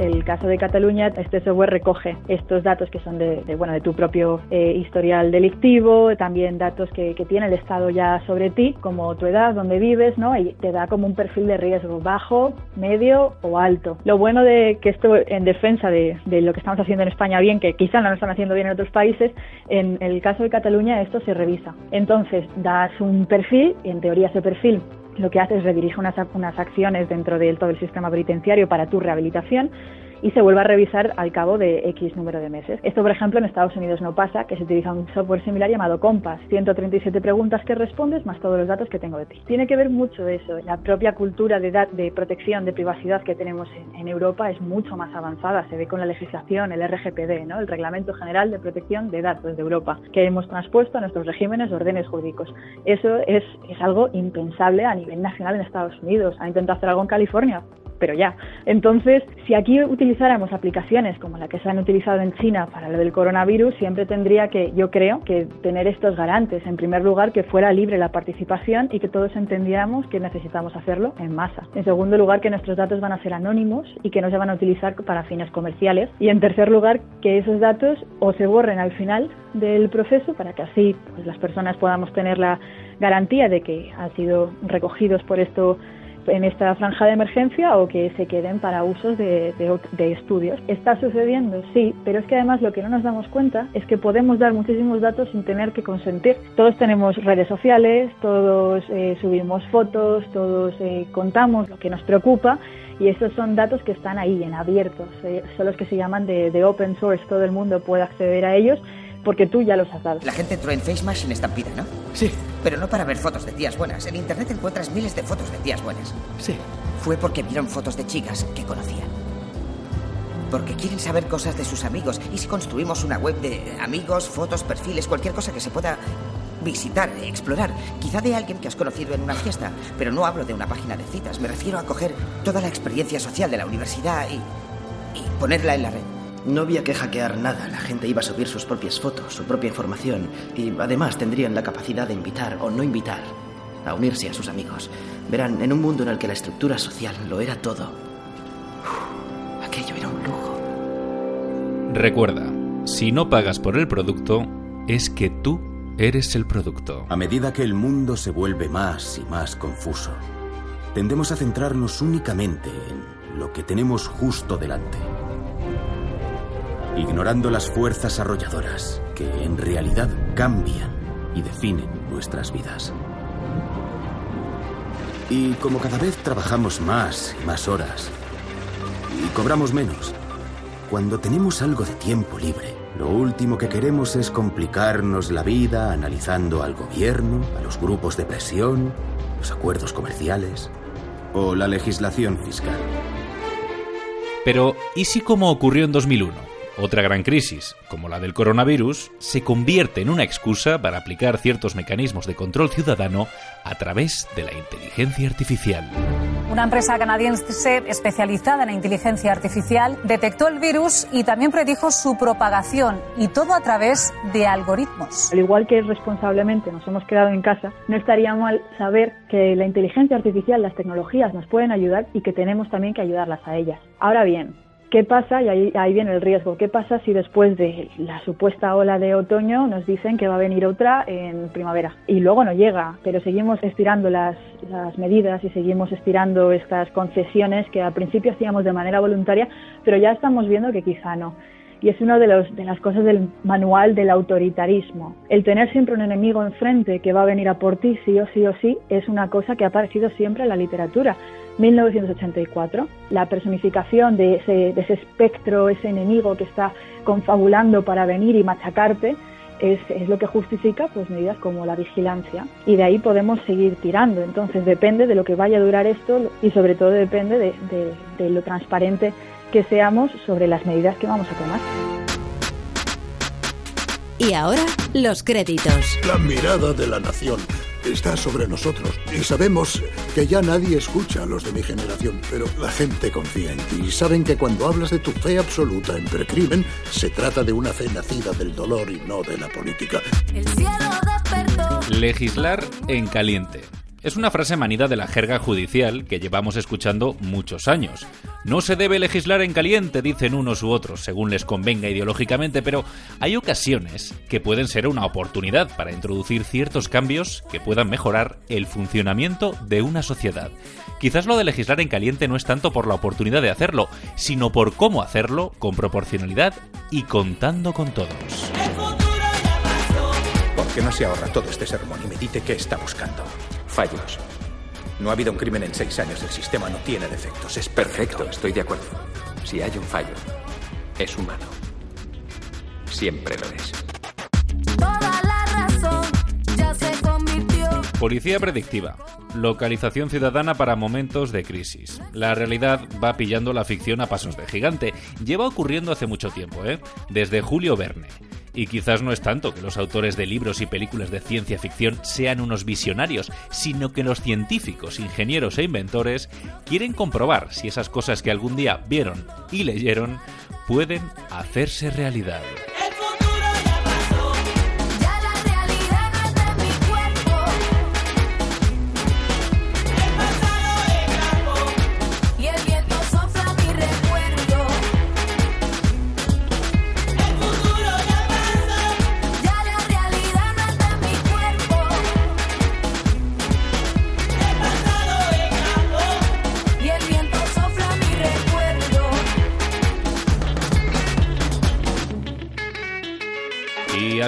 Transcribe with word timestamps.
el 0.00 0.24
caso 0.24 0.46
de 0.46 0.56
Cataluña, 0.56 1.08
este 1.08 1.40
software 1.40 1.70
recoge 1.70 2.16
estos 2.28 2.62
datos 2.62 2.90
que 2.90 2.98
son 3.00 3.18
de, 3.18 3.42
de 3.44 3.54
bueno, 3.54 3.72
de 3.74 3.80
tu 3.80 3.92
propio 3.92 4.40
eh, 4.50 4.72
historial 4.76 5.30
delictivo, 5.30 6.16
también 6.16 6.58
datos 6.58 6.88
que, 6.90 7.14
que, 7.14 7.26
tiene 7.26 7.46
el 7.46 7.52
Estado 7.52 7.90
ya 7.90 8.22
sobre 8.26 8.50
ti, 8.50 8.74
como 8.80 9.14
tu 9.16 9.26
edad, 9.26 9.54
dónde 9.54 9.78
vives, 9.78 10.16
¿no? 10.16 10.36
Y 10.36 10.54
te 10.54 10.72
da 10.72 10.86
como 10.86 11.06
un 11.06 11.14
perfil 11.14 11.46
de 11.46 11.58
riesgo 11.58 12.00
bajo, 12.00 12.54
medio 12.76 13.34
o 13.42 13.58
alto. 13.58 13.98
Lo 14.04 14.16
bueno 14.16 14.42
de 14.42 14.78
que 14.80 14.88
esto, 14.88 15.14
en 15.14 15.44
defensa 15.44 15.90
de, 15.90 16.18
de 16.24 16.40
lo 16.40 16.52
que 16.52 16.60
estamos 16.60 16.80
haciendo 16.80 17.02
en 17.02 17.08
España 17.08 17.38
bien, 17.40 17.60
que 17.60 17.74
quizá 17.74 18.00
no 18.00 18.08
lo 18.08 18.14
están 18.14 18.30
haciendo 18.30 18.54
bien 18.54 18.68
en 18.68 18.72
otros 18.72 18.90
países, 18.90 19.32
en 19.68 19.98
el 20.00 20.20
caso 20.22 20.42
de 20.42 20.50
Cataluña 20.50 21.02
esto 21.02 21.20
se 21.20 21.34
revisa. 21.34 21.74
Entonces, 21.90 22.46
das 22.56 22.90
un 23.00 23.26
perfil 23.26 23.76
y 23.84 23.90
en 23.90 24.00
teoría 24.00 24.28
ese 24.28 24.40
perfil 24.40 24.80
lo 25.20 25.30
que 25.30 25.40
hace 25.40 25.58
es 25.58 25.64
redirige 25.64 26.00
unas, 26.00 26.14
unas 26.34 26.58
acciones 26.58 27.08
dentro 27.08 27.38
de 27.38 27.54
todo 27.54 27.70
el 27.70 27.78
sistema 27.78 28.10
penitenciario 28.10 28.68
para 28.68 28.86
tu 28.86 29.00
rehabilitación 29.00 29.70
y 30.22 30.30
se 30.32 30.42
vuelve 30.42 30.60
a 30.60 30.64
revisar 30.64 31.12
al 31.16 31.32
cabo 31.32 31.58
de 31.58 31.88
X 31.90 32.16
número 32.16 32.40
de 32.40 32.50
meses. 32.50 32.80
Esto, 32.82 33.02
por 33.02 33.10
ejemplo, 33.10 33.38
en 33.38 33.44
Estados 33.44 33.76
Unidos 33.76 34.00
no 34.00 34.14
pasa, 34.14 34.44
que 34.44 34.56
se 34.56 34.64
utiliza 34.64 34.92
un 34.92 35.06
software 35.14 35.44
similar 35.44 35.70
llamado 35.70 36.00
Compass. 36.00 36.40
137 36.48 37.20
preguntas 37.20 37.64
que 37.64 37.74
respondes 37.74 38.24
más 38.26 38.38
todos 38.40 38.58
los 38.58 38.68
datos 38.68 38.88
que 38.88 38.98
tengo 38.98 39.18
de 39.18 39.26
ti. 39.26 39.40
Tiene 39.46 39.66
que 39.66 39.76
ver 39.76 39.90
mucho 39.90 40.24
de 40.24 40.36
eso. 40.36 40.58
La 40.64 40.76
propia 40.78 41.14
cultura 41.14 41.60
de, 41.60 41.70
de 41.92 42.12
protección, 42.12 42.64
de 42.64 42.72
privacidad 42.72 43.22
que 43.22 43.34
tenemos 43.34 43.68
en, 43.96 44.08
Europa 44.10 44.50
es 44.50 44.60
mucho 44.60 44.96
más 44.96 45.14
avanzada. 45.14 45.68
Se 45.68 45.76
ve 45.76 45.86
con 45.86 46.00
la 46.00 46.06
legislación, 46.06 46.72
el 46.72 46.82
RGPD, 46.82 47.46
¿no? 47.46 47.60
el 47.60 47.68
Reglamento 47.68 48.12
General 48.14 48.50
de 48.50 48.58
Protección 48.58 49.10
de 49.10 49.22
Datos 49.22 49.56
de 49.56 49.62
Europa, 49.62 50.00
que 50.12 50.24
hemos 50.24 50.48
transpuesto 50.48 50.98
a 50.98 51.00
nuestros 51.02 51.26
regímenes 51.26 51.70
órdenes 51.70 52.08
jurídicos. 52.08 52.52
Eso 52.84 53.18
es, 53.28 53.44
es 53.68 53.80
algo 53.80 54.10
impensable 54.12 54.84
a 54.84 54.94
nivel 54.94 55.22
nacional 55.22 55.54
en 55.54 55.60
Estados 55.60 55.96
Unidos. 56.02 56.34
Ha 56.40 56.48
intentado 56.48 56.76
hacer 56.78 56.88
algo 56.88 57.02
en 57.02 57.08
California, 57.08 57.62
pero 58.00 58.14
ya. 58.14 58.34
Entonces, 58.66 59.22
si 59.46 59.54
aquí 59.54 59.80
utilizáramos 59.84 60.52
aplicaciones 60.52 61.16
como 61.20 61.38
la 61.38 61.46
que 61.46 61.60
se 61.60 61.68
han 61.68 61.78
utilizado 61.78 62.20
en 62.20 62.32
China 62.34 62.66
para 62.72 62.88
lo 62.88 62.98
del 62.98 63.12
coronavirus, 63.12 63.74
siempre 63.76 64.06
tendría 64.06 64.48
que, 64.48 64.72
yo 64.74 64.90
creo, 64.90 65.22
que 65.24 65.46
tener 65.62 65.86
estos 65.86 66.16
garantes. 66.16 66.66
En 66.66 66.76
primer 66.76 67.04
lugar, 67.04 67.30
que 67.30 67.44
fuera 67.44 67.72
libre 67.72 67.98
la 67.98 68.08
participación 68.08 68.88
y 68.90 68.98
que 68.98 69.08
todos 69.08 69.36
entendiéramos 69.36 70.06
que 70.08 70.18
necesitamos 70.18 70.74
hacerlo 70.74 71.14
en 71.20 71.34
masa. 71.34 71.62
En 71.74 71.84
segundo 71.84 72.16
lugar, 72.16 72.40
que 72.40 72.50
nuestros 72.50 72.76
datos 72.76 73.00
van 73.00 73.12
a 73.12 73.22
ser 73.22 73.34
anónimos 73.34 73.86
y 74.02 74.10
que 74.10 74.22
no 74.22 74.30
se 74.30 74.38
van 74.38 74.50
a 74.50 74.54
utilizar 74.54 74.94
para 75.04 75.22
fines 75.24 75.50
comerciales. 75.50 76.08
Y 76.18 76.30
en 76.30 76.40
tercer 76.40 76.70
lugar, 76.70 77.00
que 77.20 77.38
esos 77.38 77.60
datos 77.60 77.98
o 78.18 78.32
se 78.32 78.46
borren 78.46 78.78
al 78.78 78.92
final 78.92 79.30
del 79.52 79.90
proceso 79.90 80.34
para 80.34 80.54
que 80.54 80.62
así 80.62 80.96
pues, 81.14 81.26
las 81.26 81.38
personas 81.38 81.76
podamos 81.76 82.12
tener 82.12 82.38
la 82.38 82.58
garantía 83.00 83.48
de 83.48 83.60
que 83.60 83.92
han 83.98 84.14
sido 84.14 84.50
recogidos 84.62 85.22
por 85.24 85.40
esto 85.40 85.78
en 86.30 86.44
esta 86.44 86.74
franja 86.74 87.06
de 87.06 87.12
emergencia 87.12 87.76
o 87.76 87.88
que 87.88 88.10
se 88.16 88.26
queden 88.26 88.58
para 88.58 88.84
usos 88.84 89.18
de, 89.18 89.52
de, 89.58 90.12
estudios. 90.12 90.60
¿Está 90.68 90.98
sucediendo? 91.00 91.62
Sí, 91.74 91.94
pero 92.04 92.18
es 92.18 92.26
que 92.26 92.36
además 92.36 92.62
lo 92.62 92.72
que 92.72 92.82
no 92.82 92.88
nos 92.88 93.02
damos 93.02 93.26
cuenta 93.28 93.68
es 93.74 93.84
que 93.86 93.98
podemos 93.98 94.38
dar 94.38 94.52
muchísimos 94.52 95.00
datos 95.00 95.28
sin 95.30 95.44
tener 95.44 95.72
que 95.72 95.82
consentir. 95.82 96.36
Todos 96.56 96.76
tenemos 96.78 97.16
redes 97.16 97.48
sociales, 97.48 98.10
todos 98.22 98.84
eh, 98.90 99.16
subimos 99.20 99.64
fotos, 99.68 100.24
todos 100.32 100.74
eh, 100.80 101.06
contamos 101.12 101.68
lo 101.68 101.78
que 101.78 101.90
nos 101.90 102.02
preocupa 102.02 102.58
y 102.98 103.08
estos 103.08 103.32
son 103.32 103.56
datos 103.56 103.82
que 103.82 103.92
están 103.92 104.18
ahí 104.18 104.42
en 104.42 104.52
abiertos, 104.52 105.08
son 105.56 105.64
los 105.66 105.74
que 105.76 105.86
se 105.86 105.96
llaman 105.96 106.26
de, 106.26 106.50
de 106.50 106.64
open 106.64 106.96
source, 106.96 107.24
todo 107.30 107.42
el 107.44 107.50
mundo 107.50 107.80
puede 107.80 108.02
acceder 108.02 108.44
a 108.44 108.56
ellos 108.56 108.78
porque 109.24 109.46
tú 109.46 109.62
ya 109.62 109.76
los 109.76 109.88
has 109.92 110.02
dado. 110.02 110.20
La 110.22 110.32
gente 110.32 110.54
entró 110.54 110.70
en 110.70 110.80
FaceMash 110.80 111.22
sin 111.22 111.32
estampida, 111.32 111.70
¿no? 111.76 111.84
Sí. 112.14 112.30
Pero 112.62 112.78
no 112.78 112.88
para 112.88 113.04
ver 113.04 113.16
fotos 113.16 113.44
de 113.44 113.52
tías 113.52 113.76
buenas. 113.76 114.06
En 114.06 114.16
Internet 114.16 114.50
encuentras 114.50 114.90
miles 114.90 115.14
de 115.14 115.22
fotos 115.22 115.50
de 115.50 115.58
tías 115.58 115.82
buenas. 115.82 116.14
Sí. 116.38 116.56
Fue 117.02 117.16
porque 117.16 117.42
vieron 117.42 117.68
fotos 117.68 117.96
de 117.96 118.06
chicas 118.06 118.44
que 118.54 118.64
conocían. 118.64 119.08
Porque 120.50 120.74
quieren 120.74 120.98
saber 120.98 121.26
cosas 121.26 121.56
de 121.56 121.64
sus 121.64 121.84
amigos. 121.84 122.20
Y 122.32 122.38
si 122.38 122.48
construimos 122.48 123.04
una 123.04 123.18
web 123.18 123.40
de 123.40 123.76
amigos, 123.80 124.28
fotos, 124.28 124.64
perfiles, 124.64 125.06
cualquier 125.06 125.34
cosa 125.34 125.52
que 125.52 125.60
se 125.60 125.70
pueda 125.70 125.98
visitar, 126.62 127.10
explorar, 127.22 127.72
quizá 128.00 128.20
de 128.20 128.34
alguien 128.34 128.58
que 128.58 128.68
has 128.68 128.76
conocido 128.76 129.14
en 129.14 129.22
una 129.22 129.34
fiesta, 129.34 129.70
pero 129.96 130.12
no 130.12 130.26
hablo 130.26 130.44
de 130.44 130.52
una 130.52 130.66
página 130.66 130.94
de 130.94 131.04
citas, 131.04 131.40
me 131.40 131.48
refiero 131.48 131.78
a 131.78 131.84
coger 131.84 132.14
toda 132.44 132.60
la 132.60 132.68
experiencia 132.68 133.18
social 133.18 133.50
de 133.50 133.56
la 133.56 133.64
universidad 133.64 134.28
y, 134.28 134.34
y 135.18 135.22
ponerla 135.38 135.74
en 135.74 135.82
la 135.82 135.90
red. 135.90 136.19
No 136.46 136.62
había 136.62 136.82
que 136.82 136.94
hackear 136.94 137.36
nada, 137.36 137.68
la 137.68 137.78
gente 137.78 138.08
iba 138.08 138.20
a 138.20 138.22
subir 138.22 138.48
sus 138.48 138.64
propias 138.64 138.98
fotos, 138.98 139.34
su 139.34 139.44
propia 139.44 139.68
información 139.68 140.28
y 140.56 140.72
además 140.78 141.18
tendrían 141.18 141.54
la 141.54 141.62
capacidad 141.62 142.08
de 142.08 142.14
invitar 142.14 142.56
o 142.60 142.70
no 142.70 142.82
invitar 142.82 143.20
a 143.84 143.94
unirse 143.94 144.28
a 144.28 144.34
sus 144.34 144.48
amigos. 144.48 144.90
Verán, 145.30 145.60
en 145.60 145.72
un 145.72 145.82
mundo 145.82 146.02
en 146.02 146.08
el 146.08 146.18
que 146.18 146.26
la 146.26 146.32
estructura 146.32 146.78
social 146.78 147.14
lo 147.28 147.40
era 147.40 147.56
todo, 147.56 147.92
uf, 148.80 149.66
aquello 149.66 149.94
era 149.96 150.08
un 150.08 150.22
lujo. 150.24 150.58
Recuerda, 151.92 152.46
si 152.86 153.12
no 153.12 153.28
pagas 153.28 153.58
por 153.58 153.76
el 153.76 153.86
producto, 153.86 154.46
es 154.88 155.10
que 155.10 155.28
tú 155.28 155.60
eres 155.98 156.34
el 156.36 156.46
producto. 156.46 157.04
A 157.10 157.16
medida 157.16 157.52
que 157.52 157.62
el 157.62 157.74
mundo 157.74 158.16
se 158.16 158.30
vuelve 158.30 158.68
más 158.70 159.18
y 159.18 159.30
más 159.30 159.56
confuso, 159.56 160.12
tendemos 160.94 161.32
a 161.32 161.36
centrarnos 161.36 162.00
únicamente 162.00 162.70
en 162.70 163.38
lo 163.38 163.52
que 163.52 163.62
tenemos 163.62 164.08
justo 164.08 164.56
delante 164.56 164.96
ignorando 167.00 167.50
las 167.50 167.70
fuerzas 167.70 168.20
arrolladoras 168.20 169.00
que 169.14 169.28
en 169.42 169.56
realidad 169.56 170.08
cambian 170.34 170.90
y 171.34 171.42
definen 171.42 171.88
nuestras 172.10 172.52
vidas. 172.52 172.92
Y 175.28 175.52
como 175.54 175.78
cada 175.78 175.98
vez 175.98 176.16
trabajamos 176.18 176.80
más 176.80 177.34
y 177.40 177.46
más 177.46 177.68
horas 177.68 178.10
y 179.24 179.28
cobramos 179.28 179.72
menos, 179.72 180.12
cuando 180.90 181.20
tenemos 181.20 181.62
algo 181.62 181.84
de 181.84 181.94
tiempo 181.94 182.38
libre, 182.38 182.80
Lo 182.98 183.08
último 183.08 183.56
que 183.56 183.70
queremos 183.70 184.14
es 184.14 184.30
complicarnos 184.30 185.30
la 185.30 185.42
vida 185.42 185.90
analizando 185.90 186.62
al 186.62 186.74
gobierno, 186.74 187.40
a 187.56 187.62
los 187.62 187.80
grupos 187.80 188.18
de 188.18 188.26
presión, 188.26 188.92
los 189.38 189.50
acuerdos 189.50 189.94
comerciales 189.94 190.70
o 191.32 191.54
la 191.54 191.66
legislación 191.66 192.36
fiscal. 192.44 192.76
Pero, 194.44 194.74
¿y 194.94 195.06
si 195.06 195.22
como 195.22 195.50
ocurrió 195.50 195.86
en 195.86 195.92
2001? 195.92 196.49
Otra 196.78 197.02
gran 197.02 197.22
crisis, 197.22 197.76
como 197.88 198.08
la 198.08 198.20
del 198.20 198.32
coronavirus, 198.32 199.10
se 199.18 199.42
convierte 199.42 200.00
en 200.00 200.10
una 200.10 200.22
excusa 200.22 200.80
para 200.80 200.98
aplicar 200.98 201.38
ciertos 201.38 201.74
mecanismos 201.74 202.26
de 202.26 202.34
control 202.34 202.70
ciudadano 202.70 203.26
a 203.64 203.74
través 203.74 204.28
de 204.36 204.44
la 204.44 204.52
inteligencia 204.52 205.28
artificial. 205.28 205.84
Una 206.50 206.64
empresa 206.64 206.98
canadiense 206.98 207.82
especializada 207.86 208.64
en 208.64 208.70
inteligencia 208.70 209.30
artificial 209.30 209.98
detectó 210.04 210.48
el 210.48 210.58
virus 210.58 211.06
y 211.12 211.22
también 211.22 211.50
predijo 211.50 211.90
su 211.90 212.16
propagación, 212.18 213.00
y 213.16 213.28
todo 213.28 213.54
a 213.54 213.60
través 213.60 214.12
de 214.32 214.46
algoritmos. 214.46 215.32
Al 215.32 215.38
igual 215.38 215.66
que 215.66 215.80
responsablemente 215.82 216.72
nos 216.72 216.86
hemos 216.88 217.04
quedado 217.04 217.28
en 217.28 217.42
casa, 217.42 217.72
no 217.88 217.96
estaría 217.96 218.34
mal 218.34 218.60
saber 218.78 219.12
que 219.28 219.54
la 219.54 219.66
inteligencia 219.66 220.16
artificial, 220.16 220.62
las 220.62 220.74
tecnologías 220.74 221.32
nos 221.34 221.46
pueden 221.46 221.72
ayudar 221.72 222.06
y 222.14 222.22
que 222.22 222.32
tenemos 222.32 222.68
también 222.70 222.94
que 222.94 223.02
ayudarlas 223.02 223.40
a 223.44 223.56
ellas. 223.56 223.78
Ahora 224.00 224.24
bien, 224.24 224.54
¿Qué 224.90 225.04
pasa? 225.04 225.40
Y 225.40 225.48
ahí, 225.48 225.72
ahí, 225.76 225.92
viene 225.92 226.12
el 226.12 226.20
riesgo. 226.20 226.56
¿Qué 226.56 226.68
pasa 226.68 226.98
si 227.04 227.12
después 227.12 227.56
de 227.56 227.88
la 227.96 228.18
supuesta 228.24 228.74
ola 228.74 228.98
de 228.98 229.14
otoño 229.14 229.68
nos 229.68 229.86
dicen 229.86 230.16
que 230.16 230.26
va 230.26 230.34
a 230.34 230.38
venir 230.38 230.66
otra 230.66 231.04
en 231.06 231.48
primavera? 231.50 231.94
Y 232.08 232.18
luego 232.18 232.44
no 232.44 232.52
llega, 232.52 232.98
pero 233.04 233.20
seguimos 233.20 233.62
estirando 233.62 234.10
las, 234.10 234.36
las 234.68 234.98
medidas 234.98 235.44
y 235.44 235.50
seguimos 235.50 235.92
estirando 235.92 236.50
estas 236.50 236.90
concesiones 236.90 237.70
que 237.70 237.80
al 237.80 237.92
principio 237.92 238.32
hacíamos 238.32 238.64
de 238.64 238.72
manera 238.72 238.98
voluntaria, 238.98 239.48
pero 239.84 239.96
ya 239.96 240.10
estamos 240.10 240.48
viendo 240.48 240.72
que 240.72 240.82
quizá 240.82 241.14
no. 241.14 241.36
Y 241.80 241.88
es 241.88 242.00
una 242.00 242.18
de, 242.18 242.26
de 242.26 242.64
las 242.64 242.78
cosas 242.80 243.04
del 243.04 243.28
manual 243.42 243.94
del 243.94 244.10
autoritarismo. 244.10 245.14
El 245.28 245.44
tener 245.44 245.70
siempre 245.72 245.94
un 245.94 246.02
enemigo 246.02 246.44
enfrente 246.44 247.00
que 247.00 247.12
va 247.12 247.22
a 247.22 247.26
venir 247.26 247.48
a 247.48 247.54
por 247.58 247.76
ti 247.76 247.98
sí 248.04 248.18
o 248.20 248.26
sí 248.34 248.46
o 248.46 248.54
sí 248.60 248.76
es 248.88 249.08
una 249.08 249.28
cosa 249.28 249.56
que 249.56 249.64
ha 249.64 249.68
aparecido 249.68 250.10
siempre 250.10 250.42
en 250.42 250.50
la 250.50 250.56
literatura. 250.56 251.16
1984, 251.58 252.88
la 253.10 253.26
personificación 253.26 254.16
de 254.16 254.36
ese, 254.36 254.72
de 254.72 254.80
ese 254.80 254.94
espectro, 254.94 255.68
ese 255.68 255.88
enemigo 255.88 256.36
que 256.36 256.44
está 256.44 256.72
confabulando 257.04 257.82
para 257.82 258.06
venir 258.06 258.36
y 258.36 258.44
machacarte, 258.44 259.16
es, 259.60 259.78
es, 259.90 260.08
lo 260.08 260.18
que 260.18 260.26
justifica 260.26 260.88
pues 260.88 261.10
medidas 261.10 261.36
como 261.36 261.66
la 261.66 261.76
vigilancia 261.76 262.46
y 262.66 262.76
de 262.76 262.82
ahí 262.82 262.98
podemos 262.98 263.38
seguir 263.42 263.76
tirando 263.76 264.22
entonces 264.22 264.64
depende 264.64 265.06
de 265.06 265.14
lo 265.14 265.24
que 265.24 265.34
vaya 265.34 265.58
a 265.58 265.60
durar 265.60 265.86
esto 265.86 266.30
y 266.42 266.50
sobre 266.50 266.74
todo 266.74 266.90
depende 266.90 267.38
de, 267.38 267.52
de, 267.70 267.92
de 268.16 268.30
lo 268.30 268.40
transparente 268.42 269.12
que 269.50 269.64
seamos 269.64 270.10
sobre 270.26 270.46
las 270.46 270.64
medidas 270.66 270.96
que 270.96 271.06
vamos 271.06 271.26
a 271.30 271.34
tomar. 271.34 271.60
Y 274.18 274.34
ahora, 274.34 274.64
los 274.92 275.22
créditos. 275.22 275.98
La 276.06 276.18
mirada 276.18 276.74
de 276.74 276.86
la 276.86 277.00
nación 277.00 277.40
está 277.84 278.16
sobre 278.16 278.46
nosotros 278.46 278.90
y 279.10 279.24
sabemos 279.24 279.82
que 280.14 280.26
ya 280.26 280.42
nadie 280.42 280.76
escucha 280.76 281.22
a 281.22 281.26
los 281.26 281.44
de 281.44 281.52
mi 281.52 281.62
generación, 281.62 282.20
pero 282.30 282.44
la 282.58 282.70
gente 282.70 283.10
confía 283.10 283.52
en 283.52 283.58
ti 283.58 283.82
y 283.86 283.90
saben 283.90 284.22
que 284.22 284.36
cuando 284.36 284.66
hablas 284.66 284.90
de 284.90 284.98
tu 284.98 285.12
fe 285.12 285.38
absoluta 285.38 285.96
en 285.96 286.04
precrimen, 286.04 286.66
se 286.90 287.08
trata 287.08 287.42
de 287.42 287.52
una 287.52 287.72
fe 287.72 287.88
nacida 287.94 288.32
del 288.32 288.54
dolor 288.54 288.90
y 288.90 289.00
no 289.06 289.22
de 289.22 289.38
la 289.38 289.48
política. 289.48 290.00
El 290.34 290.46
cielo 290.48 290.90
despertó. 291.06 291.80
Legislar 291.90 292.62
en 292.88 293.06
caliente. 293.06 293.62
Es 294.02 294.16
una 294.16 294.30
frase 294.30 294.56
manida 294.56 294.88
de 294.88 294.96
la 294.96 295.06
jerga 295.06 295.38
judicial 295.38 296.06
que 296.06 296.20
llevamos 296.20 296.56
escuchando 296.56 297.16
muchos 297.20 297.68
años. 297.68 298.06
No 298.44 298.62
se 298.62 298.74
debe 298.74 298.98
legislar 298.98 299.42
en 299.42 299.52
caliente, 299.52 300.00
dicen 300.00 300.32
unos 300.32 300.62
u 300.62 300.70
otros, 300.70 301.02
según 301.02 301.28
les 301.28 301.44
convenga 301.44 301.90
ideológicamente, 301.90 302.62
pero 302.62 302.82
hay 303.20 303.36
ocasiones 303.36 304.14
que 304.30 304.40
pueden 304.40 304.68
ser 304.68 304.88
una 304.88 305.04
oportunidad 305.04 305.76
para 305.76 305.92
introducir 305.92 306.44
ciertos 306.44 306.88
cambios 306.88 307.44
que 307.52 307.60
puedan 307.60 307.90
mejorar 307.90 308.38
el 308.48 308.64
funcionamiento 308.64 309.54
de 309.66 309.82
una 309.82 310.02
sociedad. 310.02 310.50
Quizás 310.98 311.26
lo 311.26 311.36
de 311.36 311.44
legislar 311.44 311.82
en 311.82 311.88
caliente 311.88 312.26
no 312.26 312.36
es 312.36 312.46
tanto 312.46 312.72
por 312.72 312.86
la 312.86 312.94
oportunidad 312.94 313.42
de 313.42 313.50
hacerlo, 313.50 313.90
sino 314.16 314.50
por 314.50 314.72
cómo 314.72 315.02
hacerlo 315.02 315.52
con 315.58 315.76
proporcionalidad 315.76 316.54
y 316.90 317.02
contando 317.02 317.74
con 317.74 317.92
todos. 317.92 318.50
¿Por 320.56 320.66
qué 320.68 320.80
no 320.80 320.90
se 320.90 321.04
ahorra 321.04 321.26
todo 321.26 321.50
este 321.50 321.66
sermón 321.66 322.00
y 322.02 322.08
me 322.08 322.16
dice 322.16 322.40
qué 322.40 322.54
está 322.54 322.78
buscando? 322.78 323.24
Fallos. 323.80 324.18
No 324.98 325.08
ha 325.08 325.14
habido 325.14 325.32
un 325.32 325.38
crimen 325.38 325.62
en 325.62 325.74
seis 325.74 325.98
años. 326.00 326.22
El 326.22 326.28
sistema 326.28 326.68
no 326.68 326.76
tiene 326.84 327.08
defectos. 327.08 327.56
Es 327.56 327.66
perfecto. 327.66 328.18
perfecto. 328.18 328.30
Estoy 328.30 328.52
de 328.52 328.60
acuerdo. 328.60 328.84
Si 329.42 329.62
hay 329.62 329.70
un 329.74 329.84
fallo, 329.84 330.12
es 330.98 331.16
humano. 331.16 331.46
Siempre 332.84 333.36
lo 333.38 333.46
es. 333.46 333.72
Toda 334.76 335.22
la 335.22 335.46
razón 335.46 336.04
ya 336.58 336.74
se 336.74 336.92
convirtió. 337.00 337.70
Policía 337.98 338.38
predictiva. 338.38 338.98
Localización 339.34 340.10
ciudadana 340.10 340.52
para 340.56 340.76
momentos 340.76 341.32
de 341.32 341.42
crisis. 341.42 342.02
La 342.12 342.34
realidad 342.34 342.86
va 343.02 343.16
pillando 343.16 343.54
la 343.54 343.64
ficción 343.64 344.02
a 344.02 344.08
pasos 344.08 344.36
de 344.36 344.44
gigante. 344.44 344.92
Lleva 345.24 345.46
ocurriendo 345.46 345.90
hace 345.90 346.06
mucho 346.06 346.28
tiempo, 346.28 346.66
¿eh? 346.66 346.80
Desde 347.08 347.40
Julio 347.40 347.78
Verne. 347.78 348.08
Y 348.54 348.66
quizás 348.66 349.02
no 349.02 349.12
es 349.12 349.20
tanto 349.20 349.54
que 349.54 349.62
los 349.62 349.76
autores 349.76 350.16
de 350.16 350.26
libros 350.26 350.60
y 350.60 350.66
películas 350.66 351.10
de 351.10 351.20
ciencia 351.20 351.58
ficción 351.58 351.98
sean 352.02 352.40
unos 352.40 352.64
visionarios, 352.64 353.30
sino 353.50 353.92
que 353.92 354.02
los 354.02 354.20
científicos, 354.20 354.98
ingenieros 354.98 355.58
e 355.58 355.64
inventores 355.64 356.28
quieren 356.64 356.92
comprobar 356.92 357.52
si 357.52 357.68
esas 357.68 357.88
cosas 357.88 358.22
que 358.22 358.30
algún 358.30 358.56
día 358.56 358.82
vieron 358.88 359.24
y 359.50 359.64
leyeron 359.64 360.18
pueden 360.66 361.02
hacerse 361.30 361.90
realidad. 361.90 362.42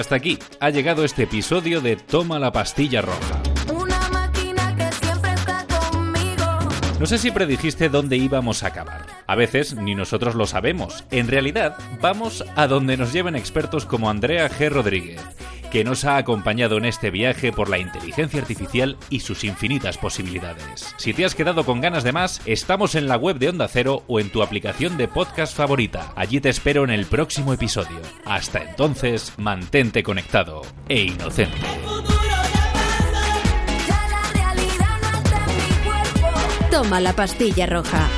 Hasta 0.03 0.15
aquí 0.15 0.37
ha 0.59 0.69
llegado 0.69 1.05
este 1.05 1.23
episodio 1.23 1.79
de 1.79 1.95
Toma 1.95 2.37
la 2.37 2.51
pastilla 2.51 3.01
roja. 3.01 3.41
Una 3.73 3.97
máquina 4.09 4.75
que 4.75 4.91
siempre 4.91 5.31
está 5.31 5.65
conmigo. 5.65 6.45
No 6.99 7.05
sé 7.05 7.17
si 7.17 7.31
predijiste 7.31 7.87
dónde 7.87 8.17
íbamos 8.17 8.63
a 8.63 8.67
acabar. 8.67 9.12
A 9.27 9.35
veces 9.35 9.75
ni 9.75 9.95
nosotros 9.95 10.35
lo 10.35 10.45
sabemos. 10.45 11.03
En 11.11 11.27
realidad, 11.27 11.77
vamos 12.01 12.43
a 12.55 12.67
donde 12.67 12.97
nos 12.97 13.13
lleven 13.13 13.35
expertos 13.35 13.85
como 13.85 14.09
Andrea 14.09 14.49
G. 14.49 14.69
Rodríguez, 14.69 15.21
que 15.71 15.83
nos 15.83 16.05
ha 16.05 16.17
acompañado 16.17 16.77
en 16.77 16.85
este 16.85 17.09
viaje 17.09 17.51
por 17.51 17.69
la 17.69 17.79
inteligencia 17.79 18.41
artificial 18.41 18.97
y 19.09 19.21
sus 19.21 19.43
infinitas 19.43 19.97
posibilidades. 19.97 20.93
Si 20.97 21.13
te 21.13 21.25
has 21.25 21.35
quedado 21.35 21.65
con 21.65 21.81
ganas 21.81 22.03
de 22.03 22.11
más, 22.11 22.41
estamos 22.45 22.95
en 22.95 23.07
la 23.07 23.17
web 23.17 23.37
de 23.37 23.49
Onda 23.49 23.67
Cero 23.67 24.03
o 24.07 24.19
en 24.19 24.29
tu 24.29 24.43
aplicación 24.43 24.97
de 24.97 25.07
podcast 25.07 25.55
favorita. 25.55 26.13
Allí 26.15 26.39
te 26.39 26.49
espero 26.49 26.83
en 26.83 26.91
el 26.91 27.05
próximo 27.05 27.53
episodio. 27.53 27.99
Hasta 28.25 28.61
entonces, 28.61 29.33
mantente 29.37 30.03
conectado 30.03 30.61
e 30.89 31.01
inocente. 31.01 31.57
Toma 36.69 36.99
la 36.99 37.13
pastilla 37.13 37.67
roja. 37.67 38.09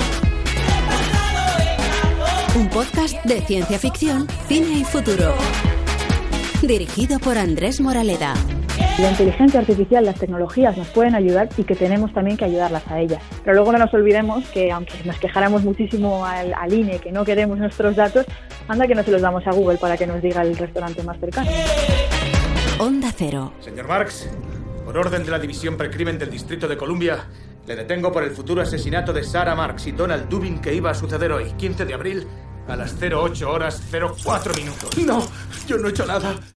Un 2.55 2.69
podcast 2.69 3.21
de 3.25 3.41
ciencia 3.41 3.77
ficción, 3.77 4.27
cine 4.47 4.79
y 4.79 4.83
futuro. 4.85 5.33
Dirigido 6.61 7.19
por 7.19 7.37
Andrés 7.37 7.81
Moraleda. 7.81 8.33
La 8.97 9.11
inteligencia 9.11 9.59
artificial, 9.59 10.05
las 10.05 10.17
tecnologías 10.17 10.77
nos 10.77 10.87
pueden 10.87 11.15
ayudar 11.15 11.49
y 11.57 11.65
que 11.65 11.75
tenemos 11.75 12.13
también 12.13 12.37
que 12.37 12.45
ayudarlas 12.45 12.87
a 12.87 13.01
ellas. 13.01 13.21
Pero 13.43 13.57
luego 13.57 13.73
no 13.73 13.79
nos 13.79 13.93
olvidemos 13.93 14.47
que 14.51 14.71
aunque 14.71 14.93
nos 15.03 15.19
quejáramos 15.19 15.63
muchísimo 15.63 16.25
al, 16.25 16.53
al 16.53 16.73
INE 16.73 16.99
que 16.99 17.11
no 17.11 17.25
queremos 17.25 17.57
nuestros 17.57 17.93
datos, 17.97 18.25
anda 18.69 18.87
que 18.87 18.95
no 18.95 19.03
se 19.03 19.11
los 19.11 19.21
damos 19.21 19.45
a 19.45 19.51
Google 19.51 19.77
para 19.77 19.97
que 19.97 20.07
nos 20.07 20.21
diga 20.21 20.41
el 20.41 20.55
restaurante 20.55 21.03
más 21.03 21.19
cercano. 21.19 21.51
Onda 22.79 23.11
Cero. 23.13 23.51
Señor 23.59 23.89
Marx, 23.89 24.29
por 24.85 24.97
orden 24.97 25.25
de 25.25 25.31
la 25.31 25.39
División 25.39 25.75
Precrimen 25.75 26.17
del 26.17 26.29
Distrito 26.29 26.69
de 26.69 26.77
Columbia, 26.77 27.27
le 27.67 27.75
detengo 27.75 28.11
por 28.11 28.23
el 28.23 28.31
futuro 28.31 28.61
asesinato 28.61 29.11
de 29.11 29.23
Sarah 29.23 29.55
Marx 29.55 29.87
y 29.87 29.91
Donald 29.91 30.29
Dubin 30.29 30.61
que 30.61 30.73
iba 30.73 30.91
a 30.91 30.93
suceder 30.93 31.31
hoy, 31.31 31.51
15 31.57 31.85
de 31.85 31.93
abril, 31.93 32.27
a 32.67 32.75
las 32.75 32.95
08 33.01 33.49
horas 33.49 33.81
04 33.91 34.53
minutos. 34.55 34.97
No, 34.97 35.23
yo 35.67 35.77
no 35.77 35.87
he 35.87 35.91
hecho 35.91 36.05
nada. 36.05 36.35